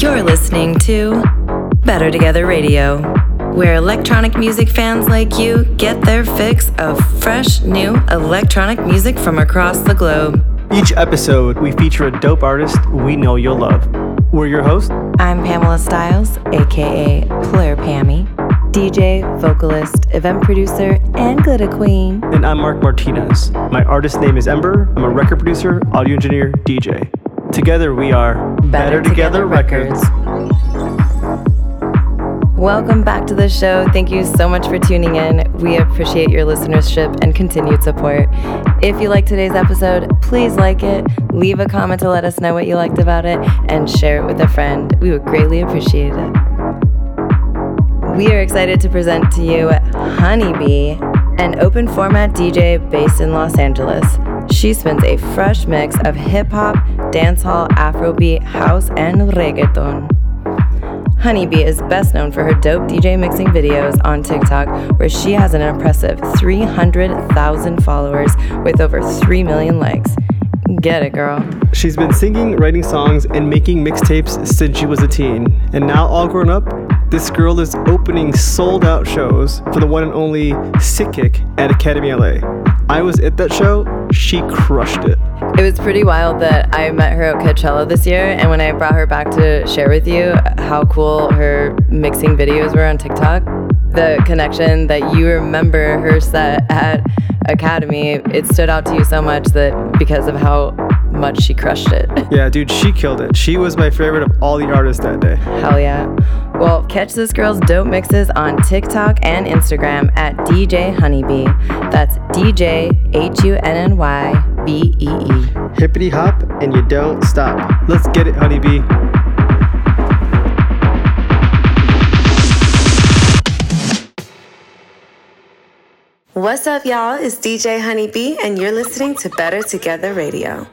You're 0.00 0.22
listening 0.22 0.78
to 0.80 1.22
Better 1.84 2.10
Together 2.10 2.46
Radio, 2.46 3.02
where 3.52 3.74
electronic 3.74 4.34
music 4.34 4.70
fans 4.70 5.10
like 5.10 5.38
you 5.38 5.66
get 5.76 6.00
their 6.00 6.24
fix 6.24 6.70
of 6.78 6.98
fresh, 7.20 7.60
new 7.60 7.96
electronic 8.10 8.80
music 8.80 9.18
from 9.18 9.38
across 9.38 9.80
the 9.80 9.92
globe. 9.92 10.42
Each 10.72 10.92
episode, 10.92 11.58
we 11.58 11.72
feature 11.72 12.06
a 12.06 12.18
dope 12.18 12.42
artist 12.42 12.78
we 12.86 13.14
know 13.14 13.36
you'll 13.36 13.58
love. 13.58 13.86
We're 14.32 14.46
your 14.46 14.62
hosts. 14.62 14.88
I'm 15.18 15.44
Pamela 15.44 15.78
Styles, 15.78 16.38
aka 16.46 17.26
Player 17.50 17.76
Pammy, 17.76 18.26
DJ, 18.72 19.20
vocalist, 19.38 20.06
event 20.14 20.42
producer, 20.42 20.98
and 21.14 21.44
glitter 21.44 21.68
queen. 21.68 22.24
And 22.32 22.46
I'm 22.46 22.56
Mark 22.56 22.82
Martinez. 22.82 23.50
My 23.50 23.84
artist 23.84 24.18
name 24.18 24.38
is 24.38 24.48
Ember. 24.48 24.90
I'm 24.96 25.04
a 25.04 25.10
record 25.10 25.40
producer, 25.40 25.82
audio 25.92 26.14
engineer, 26.14 26.52
DJ. 26.64 27.19
Together 27.52 27.94
we 27.94 28.12
are 28.12 28.34
Better, 28.62 28.68
Better 28.68 29.02
Together, 29.02 29.40
Together 29.40 29.46
Records. 29.46 30.00
Welcome 32.56 33.02
back 33.02 33.26
to 33.26 33.34
the 33.34 33.48
show. 33.48 33.88
Thank 33.92 34.10
you 34.10 34.24
so 34.24 34.48
much 34.48 34.66
for 34.68 34.78
tuning 34.78 35.16
in. 35.16 35.52
We 35.54 35.76
appreciate 35.76 36.30
your 36.30 36.46
listenership 36.46 37.18
and 37.22 37.34
continued 37.34 37.82
support. 37.82 38.28
If 38.82 39.00
you 39.00 39.08
like 39.08 39.26
today's 39.26 39.52
episode, 39.52 40.08
please 40.22 40.54
like 40.54 40.84
it, 40.84 41.04
leave 41.32 41.58
a 41.58 41.66
comment 41.66 42.00
to 42.00 42.08
let 42.08 42.24
us 42.24 42.38
know 42.38 42.54
what 42.54 42.68
you 42.68 42.76
liked 42.76 42.98
about 42.98 43.26
it, 43.26 43.38
and 43.68 43.90
share 43.90 44.22
it 44.22 44.26
with 44.26 44.40
a 44.40 44.48
friend. 44.48 44.94
We 45.00 45.10
would 45.10 45.24
greatly 45.24 45.60
appreciate 45.60 46.12
it. 46.12 46.30
We 48.16 48.28
are 48.28 48.40
excited 48.40 48.80
to 48.82 48.88
present 48.88 49.32
to 49.32 49.42
you 49.42 49.70
Hunnybee, 50.18 51.00
an 51.40 51.58
open 51.58 51.88
format 51.88 52.30
DJ 52.30 52.78
based 52.90 53.20
in 53.20 53.32
Los 53.32 53.58
Angeles. 53.58 54.06
She 54.50 54.74
spins 54.74 55.02
a 55.04 55.16
fresh 55.34 55.66
mix 55.66 55.96
of 56.04 56.14
hip 56.14 56.50
hop, 56.50 56.76
dancehall, 57.12 57.68
Afrobeat, 57.70 58.42
house, 58.42 58.90
and 58.96 59.20
reggaeton. 59.32 60.08
Hunnybee 61.20 61.64
is 61.64 61.80
best 61.82 62.14
known 62.14 62.32
for 62.32 62.42
her 62.44 62.54
dope 62.54 62.88
DJ 62.88 63.18
mixing 63.18 63.48
videos 63.48 64.00
on 64.04 64.22
TikTok, 64.22 64.98
where 64.98 65.08
she 65.08 65.32
has 65.32 65.54
an 65.54 65.60
impressive 65.60 66.18
300,000 66.38 67.84
followers 67.84 68.32
with 68.64 68.80
over 68.80 69.02
3 69.20 69.44
million 69.44 69.78
likes. 69.78 70.14
Get 70.80 71.02
it, 71.02 71.12
girl. 71.12 71.44
She's 71.72 71.96
been 71.96 72.12
singing, 72.12 72.56
writing 72.56 72.82
songs, 72.82 73.26
and 73.26 73.48
making 73.48 73.84
mixtapes 73.84 74.46
since 74.46 74.78
she 74.78 74.86
was 74.86 75.02
a 75.02 75.08
teen. 75.08 75.46
And 75.74 75.86
now, 75.86 76.06
all 76.06 76.26
grown 76.26 76.48
up, 76.48 76.64
this 77.10 77.28
girl 77.28 77.60
is 77.60 77.74
opening 77.86 78.32
sold 78.32 78.84
out 78.84 79.06
shows 79.06 79.60
for 79.72 79.80
the 79.80 79.86
one 79.86 80.04
and 80.04 80.12
only 80.12 80.52
Sickick 80.80 81.44
at 81.58 81.70
Academy 81.70 82.14
LA. 82.14 82.38
I 82.88 83.02
was 83.02 83.20
at 83.20 83.36
that 83.36 83.52
show, 83.52 83.84
she 84.12 84.40
crushed 84.50 85.04
it. 85.04 85.18
It 85.58 85.62
was 85.62 85.78
pretty 85.78 86.04
wild 86.04 86.40
that 86.40 86.74
I 86.74 86.90
met 86.90 87.12
her 87.14 87.22
at 87.22 87.36
Coachella 87.36 87.88
this 87.88 88.06
year, 88.06 88.24
and 88.24 88.50
when 88.50 88.60
I 88.60 88.72
brought 88.72 88.94
her 88.94 89.06
back 89.06 89.30
to 89.32 89.66
share 89.66 89.88
with 89.88 90.06
you 90.06 90.34
how 90.58 90.84
cool 90.84 91.30
her 91.32 91.76
mixing 91.88 92.36
videos 92.36 92.74
were 92.74 92.84
on 92.84 92.98
TikTok, 92.98 93.44
the 93.90 94.22
connection 94.26 94.86
that 94.86 95.14
you 95.14 95.26
remember 95.26 95.98
her 95.98 96.20
set 96.20 96.70
at 96.70 97.04
Academy, 97.48 98.12
it 98.32 98.46
stood 98.46 98.68
out 98.68 98.86
to 98.86 98.94
you 98.94 99.04
so 99.04 99.20
much 99.20 99.46
that 99.48 99.98
because 99.98 100.28
of 100.28 100.36
how 100.36 100.70
much 101.10 101.42
she 101.42 101.54
crushed 101.54 101.90
it. 101.92 102.08
Yeah, 102.30 102.48
dude, 102.48 102.70
she 102.70 102.92
killed 102.92 103.20
it. 103.20 103.36
She 103.36 103.56
was 103.56 103.76
my 103.76 103.90
favorite 103.90 104.22
of 104.22 104.42
all 104.42 104.58
the 104.58 104.66
artists 104.66 105.02
that 105.02 105.20
day. 105.20 105.36
Hell 105.36 105.80
yeah. 105.80 106.06
Well, 106.60 106.84
catch 106.84 107.14
this 107.14 107.32
girl's 107.32 107.58
dope 107.60 107.86
mixes 107.86 108.28
on 108.36 108.60
TikTok 108.60 109.20
and 109.22 109.46
Instagram 109.46 110.14
at 110.14 110.36
DJ 110.40 110.94
Hunnybee. 110.94 111.46
That's 111.90 112.18
DJ 112.36 112.92
H 113.16 113.42
U 113.44 113.54
N 113.54 113.76
N 113.76 113.96
Y 113.96 114.62
B 114.66 114.94
E 114.98 115.08
E. 115.08 115.80
Hippity 115.80 116.10
hop 116.10 116.42
and 116.60 116.74
you 116.74 116.82
don't 116.82 117.24
stop. 117.24 117.88
Let's 117.88 118.06
get 118.08 118.28
it, 118.28 118.34
Hunnybee. 118.34 118.80
What's 126.34 126.66
up, 126.66 126.84
y'all? 126.84 127.14
It's 127.14 127.36
DJ 127.36 127.80
Hunnybee, 127.80 128.36
and 128.44 128.58
you're 128.58 128.72
listening 128.72 129.14
to 129.16 129.30
Better 129.30 129.62
Together 129.62 130.12
Radio. 130.12 130.66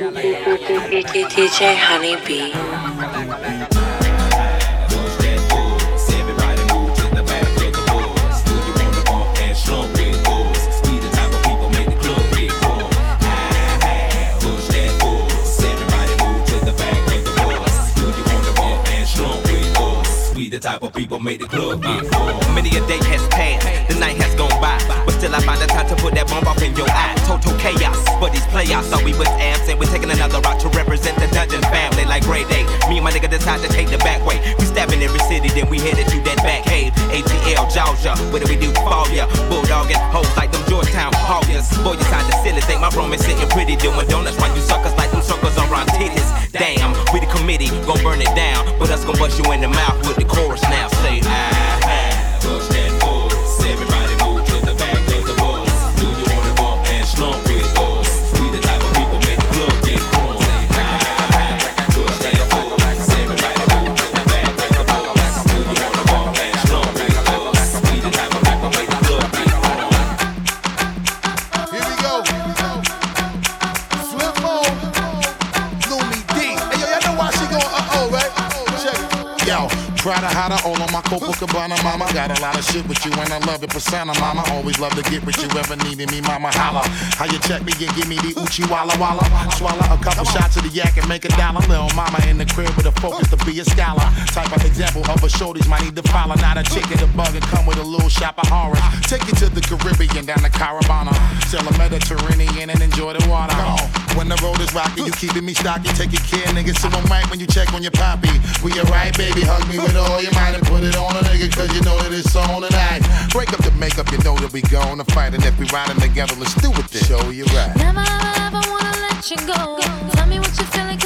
DJ 0.00 1.76
Hunnybee. 1.76 3.89
Type 20.58 20.82
of 20.82 20.92
people 20.92 21.20
make 21.20 21.38
the 21.38 21.46
club 21.46 21.82
get 21.82 22.02
full. 22.10 22.34
Many 22.54 22.70
a 22.74 22.82
day 22.90 22.98
has 23.12 23.22
passed, 23.28 23.62
the 23.86 23.94
night 24.00 24.16
has 24.18 24.34
gone 24.34 24.50
by, 24.60 24.80
but 25.06 25.14
still 25.14 25.34
I 25.34 25.40
find 25.46 25.60
the 25.60 25.66
time 25.66 25.86
to 25.88 25.96
put 25.96 26.14
that 26.14 26.26
bomb 26.26 26.48
off 26.48 26.60
in 26.62 26.74
your 26.74 26.90
eye. 26.90 27.14
Total 27.28 27.54
chaos, 27.62 28.00
but 28.18 28.32
these 28.32 28.46
playoffs 28.50 28.90
thought 28.90 29.04
we 29.04 29.14
was 29.14 29.28
absent. 29.38 29.78
We're 29.78 29.92
taking 29.92 30.10
another 30.10 30.40
route 30.40 30.58
to 30.66 30.68
represent 30.74 31.14
the 31.22 31.28
dungeon 31.30 31.62
family 31.70 32.04
like 32.04 32.24
Grey 32.24 32.42
Day. 32.50 32.64
Me 32.88 32.98
and 32.98 33.04
my 33.04 33.12
nigga 33.12 33.30
decide 33.30 33.62
to 33.62 33.68
take 33.68 33.90
the 33.90 33.98
back 33.98 34.24
way. 34.26 34.42
We 34.58 34.64
stabbing 34.66 35.02
every 35.02 35.20
city, 35.30 35.48
then 35.54 35.70
we 35.70 35.78
headed 35.78 36.08
to 36.08 36.18
that 36.26 36.42
back 36.42 36.64
cave. 36.64 36.92
ATL, 37.14 37.70
Georgia, 37.70 38.16
what 38.32 38.42
do 38.42 38.48
we 38.50 38.58
do? 38.58 38.72
Fall 38.82 39.06
ya, 39.14 39.30
bulldogging 39.46 40.02
hoes 40.10 40.30
like 40.36 40.50
them 40.50 40.64
Georgetown 40.66 41.12
Hoggers. 41.14 41.70
Boy, 41.84 41.94
you 41.94 42.06
sound 42.10 42.26
the 42.26 42.34
silly, 42.42 42.60
think 42.66 42.80
my 42.80 42.90
room 42.96 43.12
is 43.12 43.22
Got 82.20 82.38
a 82.38 82.42
lot 82.42 82.58
of 82.58 82.64
shit 82.68 82.86
with 82.86 83.00
you, 83.06 83.12
and 83.16 83.32
I 83.32 83.38
love 83.48 83.64
it, 83.64 83.70
persona, 83.70 84.12
mama. 84.20 84.44
Always 84.52 84.78
love 84.78 84.92
to 84.92 85.00
get 85.08 85.24
with 85.24 85.40
you, 85.40 85.48
ever 85.58 85.74
needed 85.88 86.10
me, 86.12 86.20
mama. 86.20 86.52
Holla. 86.52 86.84
How 87.16 87.24
you 87.24 87.38
check 87.48 87.64
me 87.64 87.72
and 87.80 87.96
give 87.96 88.08
me 88.12 88.16
the 88.20 88.36
Uchi 88.36 88.60
Walla 88.68 88.92
Walla? 89.00 89.24
Swallow 89.56 89.80
a 89.88 89.96
couple 90.04 90.26
shots 90.26 90.54
of 90.58 90.64
the 90.64 90.68
yak 90.68 90.98
and 90.98 91.08
make 91.08 91.24
a 91.24 91.32
dollar. 91.40 91.64
Little 91.64 91.88
mama 91.96 92.20
in 92.28 92.36
the 92.36 92.44
crib 92.44 92.76
with 92.76 92.84
a 92.84 92.92
focus 93.00 93.30
to 93.30 93.38
be 93.48 93.58
a 93.60 93.64
scholar. 93.64 94.04
Type 94.36 94.52
of 94.54 94.62
example 94.66 95.00
of 95.08 95.24
a 95.24 95.32
shorties 95.32 95.66
might 95.66 95.80
need 95.80 95.96
to 95.96 96.02
follow. 96.12 96.34
Not 96.44 96.58
a 96.58 96.62
chicken, 96.62 97.00
a 97.00 97.06
bug, 97.16 97.34
and 97.34 97.44
come 97.48 97.64
with 97.64 97.78
a 97.78 97.84
little 97.88 98.10
shop 98.10 98.36
of 98.36 98.48
horror. 98.52 98.76
Take 99.08 99.24
you 99.24 99.32
to 99.40 99.48
the 99.48 99.62
Caribbean, 99.64 100.26
down 100.26 100.42
the 100.42 100.52
Caravana. 100.52 101.16
Sell 101.48 101.66
a 101.66 101.72
Mediterranean 101.78 102.68
and 102.68 102.82
enjoy 102.82 103.14
the 103.14 103.26
water. 103.30 103.56
When 104.16 104.28
the 104.28 104.36
road 104.42 104.60
is 104.60 104.72
rocky, 104.74 105.02
you 105.02 105.12
keeping 105.12 105.44
me 105.44 105.54
stocky. 105.54 105.88
Take 105.94 106.12
your 106.12 106.22
care, 106.26 106.46
nigga. 106.52 106.76
So 106.76 106.88
I'm 106.88 107.04
right 107.06 107.28
when 107.30 107.40
you 107.40 107.46
check 107.46 107.72
on 107.72 107.82
your 107.82 107.92
poppy. 107.92 108.32
We 108.62 108.72
alright, 108.80 109.16
baby. 109.16 109.42
Hug 109.42 109.66
me 109.68 109.78
with 109.78 109.96
all 109.96 110.20
your 110.22 110.32
might 110.34 110.54
and 110.54 110.66
put 110.66 110.82
it 110.82 110.96
on 110.96 111.16
a 111.16 111.22
nigga, 111.26 111.50
cause 111.54 111.70
you 111.74 111.80
know 111.82 111.96
that 112.02 112.12
it's 112.12 112.34
on 112.34 112.62
tonight. 112.62 113.02
Break 113.30 113.52
up 113.52 113.62
the 113.62 113.70
makeup, 113.78 114.10
you 114.12 114.18
know 114.18 114.36
that 114.38 114.52
we 114.52 114.62
gonna 114.62 115.04
fight. 115.16 115.34
And 115.34 115.44
if 115.44 115.58
we 115.58 115.66
riding 115.68 116.00
together, 116.00 116.34
let's 116.36 116.54
do 116.60 116.70
it 116.70 116.86
then. 116.90 117.04
Show 117.04 117.30
you 117.30 117.44
right. 117.56 117.74
Never 117.76 118.04
ever 118.44 118.62
wanna 118.70 118.94
let 119.08 119.30
you 119.30 119.38
go. 119.46 119.78
Tell 120.12 120.26
me 120.26 120.38
what 120.38 120.52
you're 120.58 120.72
feeling, 120.74 120.98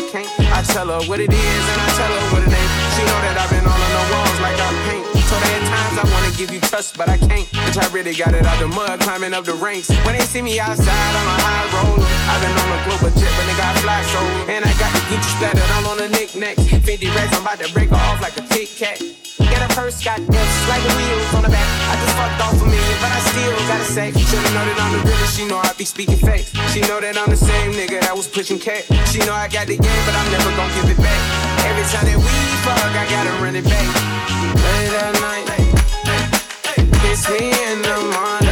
I 0.00 0.08
can't. 0.08 0.30
I 0.48 0.62
tell 0.64 0.88
her 0.88 1.04
what 1.04 1.20
it 1.20 1.28
is 1.28 1.64
and 1.68 1.78
I 1.80 1.88
tell 1.92 2.08
her 2.08 2.24
what 2.32 2.40
it 2.40 2.48
ain't. 2.48 2.72
She 2.96 3.02
know 3.04 3.20
that 3.20 3.36
I've 3.36 3.52
been 3.52 3.66
all 3.68 3.76
on 3.76 3.92
the 3.92 4.04
walls 4.08 4.38
like 4.40 4.56
I'm 4.56 4.76
paint. 4.88 5.04
So 5.28 5.36
there 5.36 5.60
times 5.68 5.96
I 6.00 6.04
wanna 6.08 6.32
give 6.40 6.50
you 6.50 6.60
trust, 6.60 6.96
but 6.96 7.08
I 7.08 7.18
can't. 7.20 7.44
Bitch, 7.68 7.76
I 7.76 7.86
really 7.92 8.14
got 8.16 8.32
it 8.32 8.46
out 8.46 8.58
the 8.58 8.68
mud, 8.68 9.00
climbing 9.00 9.34
up 9.34 9.44
the 9.44 9.54
ranks. 9.60 9.92
When 10.08 10.16
they 10.16 10.24
see 10.24 10.40
me 10.40 10.58
outside, 10.58 10.88
I'm 10.88 11.28
a 11.28 11.36
high 11.44 11.66
roller. 11.76 12.08
I've 12.32 12.40
been 12.40 12.56
on 12.56 12.68
a 12.72 12.80
global 12.88 13.12
jet, 13.20 13.32
but 13.36 13.44
they 13.44 13.56
got 13.60 13.76
fly 13.84 14.00
so. 14.08 14.20
And 14.48 14.64
I 14.64 14.72
got 14.80 14.90
the 14.96 15.04
Gucci 15.12 15.30
splattered 15.36 15.70
all 15.76 15.92
on 15.92 15.98
the 15.98 16.08
knickknacks. 16.08 16.64
50 16.64 17.06
racks, 17.12 17.36
I'm 17.36 17.42
about 17.42 17.60
to 17.60 17.72
break 17.72 17.92
off 17.92 18.20
like 18.22 18.36
a 18.40 18.42
Tic 18.48 18.72
Tac. 18.72 19.19
Got 19.48 19.64
a 19.64 19.74
purse, 19.74 20.02
got 20.04 20.20
F's 20.20 20.68
like 20.68 20.84
wheels 20.96 21.34
on 21.34 21.42
the 21.42 21.48
back. 21.48 21.66
I 21.88 21.94
just 21.96 22.14
fucked 22.16 22.40
off 22.44 22.60
a 22.60 22.66
million, 22.66 22.98
but 23.00 23.10
I 23.12 23.20
still 23.32 23.52
gotta 23.68 23.84
say. 23.84 24.12
She 24.12 24.36
know 24.52 24.64
that 24.68 24.78
I'm 24.78 24.92
the 24.92 25.00
realest, 25.08 25.36
she 25.36 25.44
know 25.46 25.58
I 25.58 25.72
be 25.78 25.84
speaking 25.84 26.18
facts. 26.18 26.52
She 26.72 26.80
know 26.82 27.00
that 27.00 27.16
I'm 27.16 27.30
the 27.30 27.36
same 27.36 27.72
nigga 27.72 28.00
that 28.00 28.14
was 28.16 28.28
pushing 28.28 28.58
cat. 28.58 28.84
She 29.08 29.18
know 29.24 29.32
I 29.32 29.48
got 29.48 29.66
the 29.66 29.76
game, 29.78 30.02
but 30.04 30.14
I'm 30.14 30.28
never 30.30 30.50
gonna 30.56 30.74
give 30.76 30.90
it 30.92 31.00
back. 31.00 31.20
Every 31.64 31.86
time 31.88 32.04
that 32.04 32.18
we 32.18 32.34
fuck, 32.66 32.76
I 32.92 33.04
gotta 33.08 33.32
run 33.42 33.56
it 33.56 33.64
back. 33.64 33.88
Late 34.60 34.94
at 35.00 35.14
night, 35.24 35.46
kiss 37.00 37.28
me 37.30 37.50
in 37.50 37.82
the 37.82 37.96
morning. 38.12 38.49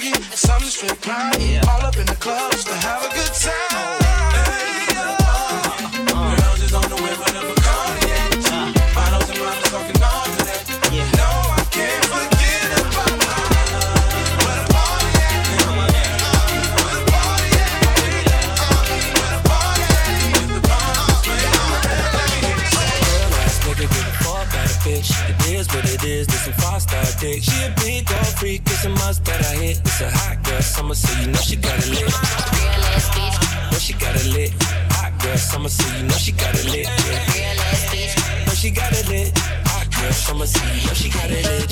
Jiggy, 0.00 0.22
some 0.30 0.62
straight 0.62 1.00
grind. 1.00 1.66
All 1.68 1.80
up 1.80 1.96
in 1.96 2.06
the 2.06 2.14
club 2.20 2.52
just 2.52 2.68
to 2.68 2.74
have 2.74 3.04
a 3.04 3.14
good 3.14 3.34
time. 3.34 4.07
It's 28.78 28.86
a 28.86 28.90
must 28.90 29.24
that 29.24 29.40
I 29.42 29.54
hit. 29.58 29.80
It's 29.80 30.00
a 30.00 30.08
hot 30.10 30.38
girl 30.44 30.62
summer, 30.62 30.94
so 30.94 31.10
you 31.20 31.26
know 31.32 31.42
she 31.42 31.56
got 31.56 31.78
it 31.78 31.90
lit. 31.90 32.06
Real 32.06 32.84
ass 32.94 33.10
bitch, 33.10 33.72
Know 33.72 33.78
she 33.78 33.92
got 33.94 34.14
it 34.14 34.26
lit. 34.30 34.54
Hot 34.94 35.10
girl 35.18 35.36
summer, 35.36 35.68
so 35.68 35.82
you 35.96 36.04
know 36.04 36.14
she 36.14 36.30
got 36.30 36.54
it 36.54 36.64
lit. 36.70 36.86
Yeah. 36.86 37.18
real 37.34 37.60
ass 37.74 37.82
bitch. 37.90 38.46
Know 38.46 38.54
she 38.54 38.70
got 38.70 38.92
it 38.92 39.08
lit. 39.08 39.36
Hot 39.66 39.86
girl 39.90 40.12
summer, 40.12 40.46
so 40.46 40.62
you 40.62 40.86
know 40.86 40.94
she 40.94 41.10
got 41.10 41.26
it 41.26 41.42
lit. 41.42 41.70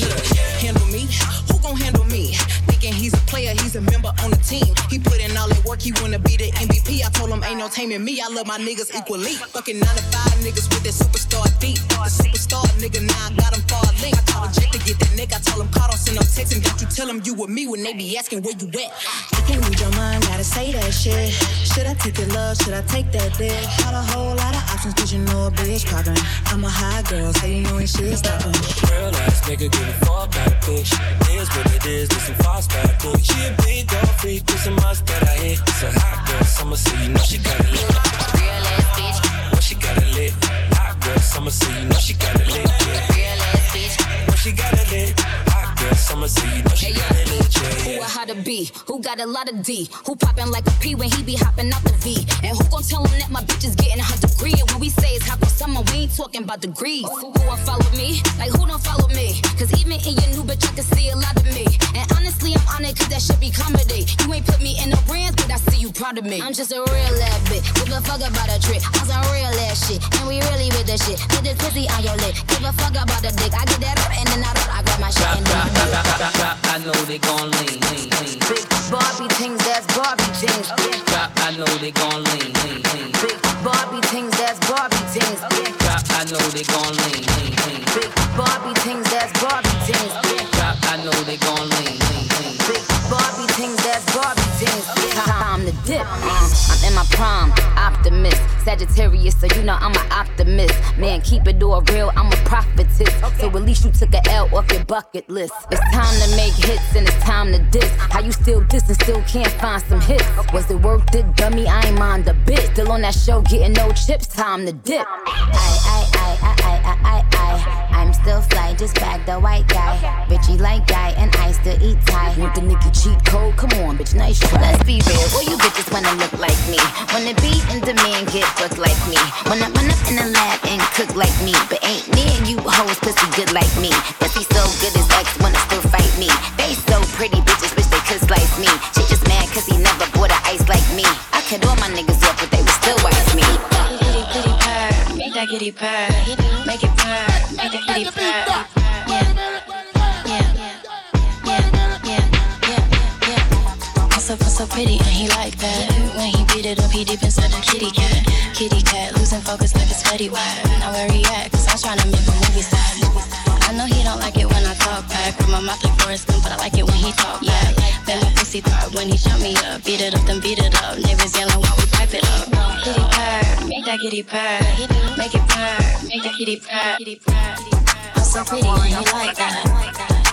Handle 0.59 0.87
me? 0.87 1.07
Who 1.47 1.59
gon' 1.63 1.77
handle 1.77 2.05
me? 2.07 2.35
Thinking 2.67 2.93
he's 2.93 3.15
a 3.15 3.23
player, 3.31 3.53
he's 3.63 3.77
a 3.77 3.81
member 3.81 4.11
on 4.25 4.31
the 4.31 4.43
team. 4.43 4.75
He 4.91 4.99
put 4.99 5.21
in 5.23 5.37
all 5.37 5.49
that 5.49 5.65
work, 5.65 5.81
he 5.81 5.93
wanna 6.03 6.19
be 6.19 6.37
the 6.37 6.51
MVP. 6.59 7.07
I 7.07 7.11
told 7.11 7.31
him 7.31 7.45
ain't 7.45 7.59
no 7.59 7.69
taming 7.69 8.03
me. 8.03 8.21
I 8.21 8.27
love 8.35 8.49
my 8.49 8.59
niggas 8.59 8.91
equally. 8.99 9.39
Fucking 9.55 9.79
nine 9.79 9.95
to 9.95 10.03
five 10.11 10.35
niggas 10.43 10.67
with 10.75 10.83
that 10.83 10.95
superstar 11.37 11.61
beat. 11.61 11.81
The 11.89 12.09
superstar 12.09 12.65
nigga, 12.81 13.03
now 13.03 13.27
I 13.27 13.35
got 13.35 13.57
him 13.57 13.63
far 13.69 13.83
link. 14.01 14.17
I 14.17 14.23
told 14.31 14.53
Jake 14.55 14.71
to 14.73 14.79
get 14.79 14.99
that 14.99 15.13
nigga. 15.19 15.37
I 15.37 15.41
told 15.41 15.67
him 15.67 15.73
call, 15.73 15.89
don't 15.89 15.99
send 15.99 16.17
no 16.17 16.23
text 16.23 16.55
and 16.55 16.63
got 16.63 16.81
you 16.81 16.87
tell 16.87 17.09
him 17.09 17.21
you 17.25 17.35
with 17.35 17.51
me 17.51 17.67
when 17.67 17.83
they 17.83 17.93
be 17.93 18.17
asking 18.17 18.43
where 18.43 18.55
you 18.55 18.69
at. 18.69 18.91
I 19.35 19.41
can't 19.47 19.65
read 19.67 19.81
your 19.81 19.91
mind, 19.97 20.23
gotta 20.25 20.45
say 20.45 20.73
that 20.73 20.93
shit. 20.93 21.33
Should 21.67 21.87
I 21.87 21.95
take 21.95 22.19
your 22.19 22.29
love? 22.29 22.57
Should 22.59 22.75
I 22.75 22.83
take 22.83 23.11
that 23.13 23.37
dick? 23.37 23.53
Got 23.83 23.95
a 23.95 24.05
whole 24.13 24.35
lot 24.35 24.55
of 24.55 24.63
options, 24.71 24.95
cause 24.95 25.13
you 25.13 25.21
know 25.21 25.49
a 25.49 25.51
bitch 25.51 25.87
poppin'. 25.87 26.17
I'm 26.47 26.65
a 26.65 26.71
high 26.71 27.03
girl, 27.03 27.33
so 27.33 27.47
you 27.47 27.63
know 27.63 27.79
ain't 27.79 27.89
shit 27.89 28.19
stoppin'. 28.19 28.55
Real 28.87 29.15
ass 29.27 29.43
nigga 29.49 29.71
give 29.71 29.89
a 29.89 29.97
fuck 30.07 30.31
about 30.31 30.49
a 30.49 30.57
bitch. 30.65 30.93
It 31.27 31.43
is 31.43 31.49
what 31.51 31.67
it 31.75 31.87
is, 31.87 32.09
this 32.09 32.27
some 32.27 32.35
five 32.37 32.63
star 32.63 32.87
dick. 33.03 33.19
She 33.23 33.39
a 33.47 33.53
big 33.63 33.89
dog 33.89 34.09
freak, 34.21 34.43
it's 34.47 34.67
a 34.67 34.71
must 34.71 35.07
that 35.07 35.23
I 35.27 35.37
hit. 35.43 35.61
It's 35.61 35.83
a 35.83 35.91
hot 35.91 36.27
girl 36.29 36.45
summer, 36.45 36.77
so 36.77 36.95
you 37.03 37.09
know 37.11 37.21
she 37.21 37.39
got 37.39 37.59
it 37.61 37.71
lit. 37.73 37.91
Real 38.39 38.67
ass 38.75 38.87
bitch, 38.95 39.53
Know 39.53 39.61
she 39.61 39.75
got 39.75 39.97
it 39.99 40.15
lit. 40.15 40.86
Summer, 41.15 41.51
so 41.51 41.71
you 41.71 41.89
know 41.89 41.99
she 41.99 42.15
got 42.15 42.35
it 42.35 42.47
lit. 42.49 42.67
Yeah. 42.67 43.15
real 43.15 43.63
bitch. 43.73 44.29
Know 44.29 44.35
she 44.35 44.53
got 44.53 44.73
it 44.73 44.91
lit. 44.91 45.46
Hot 45.87 45.95
girl 45.95 45.95
summer, 45.95 46.29
so 46.29 46.45
you 46.47 46.63
know 46.63 46.75
she 46.75 46.93
got 46.93 47.11
it 47.13 47.31
lit. 47.31 47.55
Who 47.87 47.91
yeah. 47.91 47.99
a 47.99 48.05
how 48.05 48.25
to 48.25 48.35
be? 48.35 48.71
Who 48.87 49.01
got 49.01 49.21
a 49.21 49.27
lot 49.27 49.49
of 49.49 49.63
D? 49.63 49.89
Who 50.07 50.17
poppin' 50.17 50.51
like 50.51 50.67
a 50.67 50.75
P 50.83 50.95
when 50.95 51.11
he 51.11 51.23
be 51.23 51.37
hopping 51.37 51.71
out 51.73 51.83
the 51.85 51.95
V? 52.03 52.27
And 52.43 52.57
who 52.59 52.65
gon' 52.71 52.83
tell 52.83 53.05
him 53.05 53.21
that 53.21 53.31
my 53.31 53.43
bitch 53.43 53.65
is 53.65 53.75
getting 53.77 54.03
her 54.03 54.17
degree? 54.19 54.55
And 54.59 54.69
when 54.71 54.81
we 54.81 54.91
say 54.91 55.15
it's 55.15 55.29
hot 55.29 55.39
for 55.39 55.47
summer, 55.47 55.83
we 55.93 56.11
ain't 56.11 56.17
talking 56.17 56.43
about 56.43 56.61
degrees. 56.61 57.07
Oh. 57.07 57.31
Who 57.31 57.47
will 57.47 57.57
follow 57.63 57.87
me? 57.95 58.19
Like 58.39 58.51
who 58.51 58.67
don't 58.67 58.83
follow 58.83 59.09
me? 59.15 59.39
Cause 59.59 59.71
even 59.79 60.01
in 60.03 60.15
your 60.19 60.31
new 60.35 60.43
bitch, 60.43 60.67
I 60.67 60.75
can 60.75 60.85
see 60.85 61.09
a 61.11 61.17
lot 61.17 61.37
of 61.37 61.47
me. 61.55 61.67
And 61.95 62.05
honestly, 62.19 62.55
I'm 62.59 62.67
honored 62.67 62.99
cause 62.99 63.09
that 63.09 63.23
should 63.23 63.41
be 63.41 63.51
comedy. 63.51 64.11
You 64.27 64.35
ain't 64.35 64.47
put 64.47 64.59
me 64.59 64.75
in 64.83 64.91
no 64.91 64.99
brands, 65.07 65.39
but 65.39 65.55
I 65.55 65.59
see 65.71 65.79
you 65.79 65.93
proud 65.93 66.19
of 66.19 66.27
me. 66.27 66.43
I'm 66.43 66.53
just 66.53 66.73
a 66.73 66.83
real 66.83 67.17
ass 67.31 67.43
bitch. 67.47 67.67
Give 67.79 67.95
a 67.95 68.01
fuck 68.03 68.27
about 68.27 68.51
a 68.51 68.59
trick. 68.59 68.83
I'm 68.83 69.07
some 69.07 69.23
real 69.31 69.55
ass 69.71 69.87
shit. 69.87 70.03
And 70.19 70.27
we 70.27 70.43
really 70.51 70.69
with 70.75 70.91
the 70.91 70.99
shit. 70.99 71.23
Put 71.31 71.47
this 71.47 71.57
pussy 71.63 71.87
on 71.95 72.03
your 72.03 72.17
lip. 72.27 72.35
Give 72.51 72.65
a 72.67 72.73
fuck 72.75 72.97
about 72.97 73.23
the 73.23 73.31
dick. 73.39 73.55
I 73.55 73.63
get 73.71 73.81
that 73.87 73.97
up 74.03 74.11
and 74.19 74.27
then 74.35 74.43
I, 74.43 74.51
I 74.75 74.83
grab 74.83 75.01
my 75.01 75.11
shit 75.15 75.31
and 75.31 75.47
then 75.47 75.59
I 75.63 75.69
do 75.69 75.73
it. 75.73 75.76
I 75.79 76.79
know 76.85 76.93
they 77.05 77.19
gon' 77.19 77.51
lean, 77.51 77.81
lean, 77.89 78.09
lean. 78.21 78.39
Barbie 78.91 79.29
things, 79.35 79.59
that's 79.65 79.87
Barbie 79.97 80.23
things. 80.37 80.69
Drop, 81.07 81.31
I 81.37 81.57
know 81.57 81.65
they 81.81 81.91
gon' 81.91 82.25
lean, 82.25 82.53
lean, 82.65 82.83
lean. 82.93 83.13
Big 83.21 83.37
Barbie 83.65 84.05
things, 84.09 84.37
that's 84.39 84.61
Barbie 84.69 84.97
things. 85.13 85.41
Drop, 85.81 86.03
I 86.17 86.25
know 86.31 86.39
they 86.53 86.65
gon' 86.65 86.97
lean, 87.09 87.25
lean, 87.37 87.53
lean. 87.65 87.83
Big 87.97 88.11
Barbie 88.37 88.79
things, 88.81 89.09
that's 89.11 89.33
Barbie 89.41 89.69
things. 89.89 90.13
Drop, 90.57 90.77
I 90.93 90.97
know 91.05 91.17
they 91.25 91.37
gon' 91.37 91.69
lean, 91.81 91.97
lean, 91.97 92.29
lean. 92.41 92.57
Big 92.69 92.83
Barbie 93.11 93.49
things, 93.57 93.77
that's 93.85 94.05
Barbie 94.15 94.36
Time 94.57 95.67
to 95.67 95.73
dip. 95.85 96.07
I'm 96.07 96.85
in 96.89 96.95
my 96.95 97.05
prime, 97.11 97.53
optimist. 97.77 98.41
Sagittarius, 98.65 99.39
so 99.39 99.47
you 99.55 99.63
know 99.63 99.77
I'm 99.79 99.93
an 99.93 100.13
optimist. 100.13 100.75
Man, 100.97 101.21
keep 101.21 101.47
it 101.47 101.63
all 101.63 101.83
real, 101.83 102.11
I'm 102.17 102.33
a 102.33 102.37
prophetess. 102.37 103.15
So 103.39 103.49
at 103.49 103.55
least 103.55 103.85
you 103.85 103.93
took 103.93 104.15
a 104.15 104.31
L 104.31 104.49
off 104.57 104.73
your 104.73 104.85
bucket 104.87 105.29
list. 105.29 105.53
It's 105.71 105.81
time 105.93 106.15
to 106.23 106.37
make 106.37 106.55
hits 106.55 106.97
and 106.97 107.07
it's 107.07 107.23
time 107.23 107.53
to 107.53 107.59
diss. 107.71 107.91
How 107.97 108.21
you 108.21 108.33
still 108.33 108.63
diss 108.65 108.89
and 108.89 109.01
still 109.03 109.23
can't 109.23 109.53
find 109.61 109.83
some 109.83 110.01
hits? 110.01 110.25
Was 110.55 110.71
it 110.71 110.81
worth 110.81 111.15
it, 111.15 111.37
dummy? 111.37 111.67
I 111.67 111.83
ain't 111.83 111.99
mind 111.99 112.27
a 112.27 112.35
bit. 112.35 112.71
Still 112.73 112.93
on 112.93 113.03
that 113.03 113.15
show, 113.15 113.43
getting 113.43 113.75
no 113.75 113.93
chips. 113.93 114.27
Time 114.27 114.65
to 114.65 114.73
dip. 114.73 115.07
I, 115.07 115.27
I, 115.27 116.09
I, 116.15 116.39
I, 116.43 116.55
I, 116.63 116.97
I, 117.05 117.25
I. 117.33 117.83
I'm 117.97 118.13
still 118.13 118.41
fly, 118.43 118.75
just 118.75 118.95
bag 118.97 119.25
the 119.27 119.39
white 119.39 119.67
guy. 119.69 119.97
Bitchy 120.29 120.59
like 120.61 120.87
guy, 120.87 121.11
and 121.17 121.35
I 121.37 121.53
still 121.53 121.81
eat 121.83 121.99
Thai. 122.07 122.39
Want 122.39 122.55
the 122.55 122.63
Nicky 122.63 122.91
cheat 122.91 123.25
code? 123.27 123.57
Come 123.57 123.71
on, 123.85 123.97
bitch, 123.99 124.15
nice. 124.15 124.46
Let's 124.55 124.83
be 124.85 125.03
real, 125.07 125.29
all 125.35 125.43
you 125.43 125.57
bitches 125.59 125.91
wanna 125.93 126.13
look 126.23 126.33
like 126.39 126.59
me. 126.71 126.79
Wanna 127.13 127.35
be 127.43 127.53
in 127.73 127.81
demand, 127.81 128.31
get 128.31 128.47
booked 128.59 128.79
like 128.79 128.99
me. 129.11 129.19
Wanna 129.51 129.69
run 129.75 129.89
up 129.91 130.03
in 130.07 130.17
the 130.17 130.29
lab 130.31 130.59
and 130.71 130.81
cook 130.95 131.15
like 131.17 131.35
me. 131.43 131.55
But 131.69 131.83
ain't 131.85 132.07
near 132.15 132.35
you 132.47 132.57
hoes 132.63 132.99
pussy 133.01 133.27
good 133.35 133.53
like 133.53 133.71
me. 133.81 133.91
Pussy 134.21 134.45
so 134.55 134.63
good 134.81 134.95
as 134.95 135.09
ex 135.19 135.27
wanna 135.43 135.59
still 135.67 135.83
fight 135.91 136.13
me. 136.19 136.31
They 136.57 136.75
so 136.87 137.03
pretty, 137.19 137.41
bitches 137.43 137.75
wish 137.77 137.87
they 137.91 138.03
could 138.07 138.23
slice 138.29 138.55
me. 138.59 138.71
She 138.95 139.03
just 139.11 139.27
mad 139.29 139.49
cause 139.51 139.67
he 139.67 139.77
never 139.79 140.07
bought 140.15 140.31
a 140.31 140.39
ice 140.47 140.67
like 140.69 140.87
me. 140.95 141.05
I 141.33 141.43
cut 141.49 141.67
all 141.67 141.77
my 141.77 141.91
niggas 141.91 142.23
off, 142.27 142.39
but 142.41 142.51
they 142.51 142.63
would 142.63 142.77
still 142.81 142.99
wife 143.03 143.35
me. 143.35 143.47
Kitty, 144.01 144.23
kitty, 144.33 144.53
purr, 144.63 145.17
make 145.17 145.35
that 145.35 145.49
kitty 145.49 145.73
purr, 145.73 146.09
like 160.17 160.33
it's 160.33 160.81
Now 160.81 160.93
where 160.93 161.11
he 161.13 161.25
at? 161.25 161.53
Cause 161.53 161.69
I'm 161.69 161.77
trying 161.79 161.99
to 161.99 162.07
make 162.09 162.25
a 162.25 162.33
movie 162.33 162.65
star. 162.65 162.81
I 163.69 163.73
know 163.77 163.85
he 163.85 164.03
don't 164.03 164.19
like 164.19 164.37
it 164.39 164.47
when 164.47 164.65
I 164.65 164.73
talk 164.75 165.07
back. 165.09 165.35
From 165.35 165.51
my 165.51 165.61
mouth 165.61 165.83
like 165.85 165.93
Forrest 166.01 166.29
Gump, 166.29 166.43
but 166.43 166.53
I 166.53 166.57
like 166.57 166.79
it 166.79 166.85
when 166.85 166.97
he 166.97 167.13
talk 167.13 167.45
back. 167.45 167.77
Then 168.07 168.23
my 168.23 168.31
pussy 168.33 168.61
thought 168.61 168.95
when 168.95 169.09
he 169.09 169.17
shut 169.17 169.39
me 169.41 169.55
up. 169.69 169.85
Beat 169.85 170.01
it 170.01 170.15
up, 170.15 170.25
then 170.27 170.41
beat 170.41 170.59
it 170.59 170.75
up. 170.83 170.97
Neighbors 170.99 171.37
yelling 171.37 171.61
while 171.61 171.77
we 171.77 171.85
pipe 171.93 172.15
it 172.15 172.25
up. 172.25 172.49
Kitty 172.83 173.05
purr, 173.13 173.67
make 173.69 173.85
that 173.85 173.99
kitty 174.01 174.23
purr. 174.23 174.61
Make 175.19 175.35
it 175.35 175.45
purr, 175.49 176.09
make 176.09 176.23
that 176.23 176.35
kitty 176.39 176.57
purr. 176.65 176.97
I'm 178.17 178.25
so 178.25 178.45
pretty 178.45 178.65
he 178.65 178.95
like 179.13 179.37
that. 179.37 180.26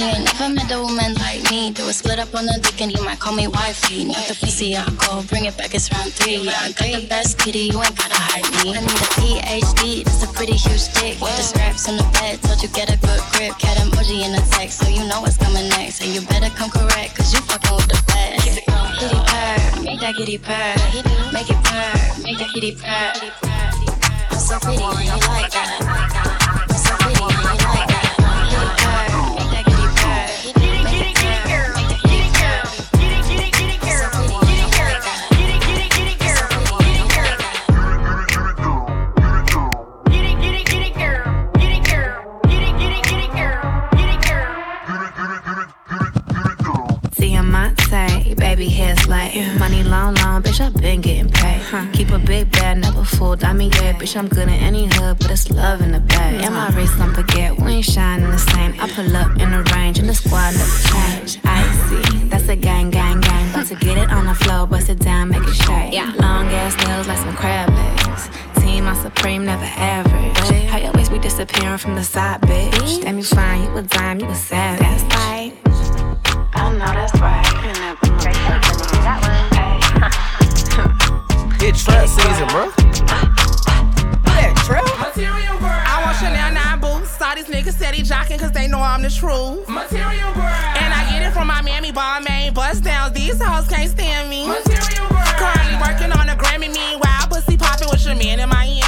He 0.00 0.06
ain't 0.06 0.24
never 0.24 0.48
met 0.48 0.72
a 0.72 0.80
woman 0.80 1.12
like 1.20 1.44
me. 1.50 1.72
Do 1.72 1.86
a 1.86 1.92
split 1.92 2.18
up 2.18 2.34
on 2.34 2.46
the 2.46 2.56
dick 2.56 2.80
and 2.80 2.90
he 2.90 2.96
might 3.04 3.20
call 3.20 3.34
me 3.34 3.46
wifey. 3.48 4.06
Not 4.06 4.24
the 4.24 4.34
pussy, 4.34 4.74
I 4.74 4.88
go 4.96 5.20
bring 5.28 5.44
it 5.44 5.58
back. 5.58 5.74
It's 5.74 5.92
round 5.92 6.10
three. 6.14 6.40
I 6.48 6.72
got 6.72 6.88
the 6.88 7.06
best 7.06 7.36
kitty, 7.36 7.68
you 7.68 7.76
ain't 7.76 7.94
gotta 8.00 8.16
hide 8.16 8.48
me. 8.64 8.72
I 8.72 8.80
need 8.80 8.96
a 8.96 9.10
PhD, 9.44 10.04
that's 10.04 10.24
a 10.24 10.28
pretty 10.32 10.56
huge 10.56 10.88
dick. 10.96 11.20
With 11.20 11.36
the 11.36 11.44
straps 11.44 11.86
on 11.86 11.98
the 11.98 12.08
bed, 12.16 12.40
told 12.40 12.62
you 12.62 12.72
get 12.72 12.88
a 12.88 12.96
good 12.96 13.20
grip. 13.36 13.52
Cat 13.60 13.76
emoji 13.76 14.24
in 14.24 14.32
the 14.32 14.40
text, 14.48 14.80
so 14.80 14.88
you 14.88 15.04
know 15.04 15.20
what's 15.20 15.36
coming 15.36 15.68
next. 15.68 16.00
And 16.00 16.08
you 16.16 16.22
better 16.22 16.48
come 16.56 16.70
correct, 16.70 17.20
cause 17.20 17.34
you 17.34 17.44
fucking 17.44 17.76
with 17.76 17.92
the 17.92 18.00
best. 18.08 18.40
Kitty 18.48 19.20
purr, 19.28 19.84
make 19.84 20.00
that 20.00 20.16
kitty 20.16 20.38
purr. 20.40 20.80
Make 21.28 21.52
it 21.52 21.60
purr, 21.60 22.24
make 22.24 22.38
that 22.40 22.48
kitty 22.56 22.72
purr. 22.72 23.12
I'm 24.32 24.40
so 24.40 24.56
pretty 24.64 24.80
you 24.80 25.20
like 25.28 25.52
that. 25.52 26.39
Never 53.30 53.30
fooled. 53.30 53.44
I 53.44 53.52
mean, 53.52 53.70
yeah, 53.72 53.92
bitch, 53.92 54.16
I'm 54.16 54.28
good 54.28 54.48
in 54.48 54.54
any 54.54 54.86
hood, 54.86 55.18
but 55.18 55.30
it's 55.30 55.50
love 55.50 55.80
in 55.80 55.92
the 55.92 56.00
bag. 56.00 56.42
And 56.42 56.54
my 56.54 56.68
race, 56.70 56.94
don't 56.96 57.14
forget, 57.14 57.56
we 57.58 57.72
ain't 57.72 57.84
shining 57.84 58.30
the 58.30 58.38
same. 58.38 58.74
I 58.80 58.88
pull 58.90 59.16
up 59.16 59.30
in 59.38 59.50
the 59.50 59.62
range, 59.74 59.98
and 59.98 60.08
the 60.08 60.14
squad 60.14 60.54
never 60.54 60.78
change. 60.88 61.38
I 61.44 61.62
see, 61.88 62.28
that's 62.28 62.48
a 62.48 62.56
gang, 62.56 62.90
gang, 62.90 63.20
gang. 63.20 63.50
About 63.50 63.66
to 63.66 63.74
get 63.76 63.98
it 63.98 64.10
on 64.10 64.26
the 64.26 64.34
floor, 64.34 64.66
bust 64.66 64.88
it 64.88 64.98
down, 64.98 65.28
make 65.28 65.42
it 65.42 65.54
shake. 65.54 65.92
Yeah. 65.92 66.12
Long 66.18 66.48
ass 66.48 66.76
nails 66.86 67.06
like 67.08 67.18
some 67.18 67.34
crab 67.36 67.68
legs. 67.70 68.30
Team, 68.60 68.86
I'm 68.86 68.96
supreme, 68.96 69.44
never 69.44 69.64
average. 69.64 70.38
How 70.68 70.78
you 70.78 70.86
always 70.86 71.08
be 71.08 71.18
disappearing 71.18 71.78
from 71.78 71.94
the 71.94 72.04
side, 72.04 72.40
bitch? 72.42 73.02
Damn, 73.02 73.18
you 73.18 73.24
fine, 73.24 73.62
you 73.62 73.76
a 73.76 73.82
dime, 73.82 74.20
you 74.20 74.26
a 74.26 74.34
savage. 74.34 74.80
That's 74.80 75.02
right. 75.14 75.52
I 76.54 76.72
know 76.72 76.78
that's 76.78 77.14
right. 77.20 77.46
It's 81.62 81.84
trap 81.84 82.08
season, 82.08 82.48
bro. 82.48 82.89
All 87.90 87.96
these 87.96 88.08
niggas 88.08 88.18
said 88.18 88.28
he 88.28 88.34
jocking 88.36 88.40
cause 88.40 88.52
they 88.52 88.68
know 88.68 88.78
I'm 88.78 89.02
the 89.02 89.10
truth. 89.10 89.68
Material 89.68 90.32
girl. 90.34 90.44
And 90.78 90.94
I 90.94 91.10
get 91.10 91.22
it 91.26 91.32
from 91.32 91.48
my 91.48 91.60
mammy 91.62 91.92
Balmain 91.92 92.54
bust 92.54 92.84
downs. 92.84 93.14
These 93.14 93.42
hoes 93.42 93.66
can't 93.68 93.90
stand 93.90 94.30
me. 94.30 94.46
Material 94.46 95.08
girl. 95.08 95.24
Currently 95.38 95.76
working 95.82 96.12
on 96.12 96.28
a 96.28 96.36
Grammy. 96.36 96.72
Meanwhile, 96.72 97.26
pussy 97.28 97.56
popping 97.56 97.88
with 97.90 98.04
your 98.06 98.14
man 98.14 98.38
in 98.38 98.48
Miami. 98.48 98.74
Material 98.74 98.79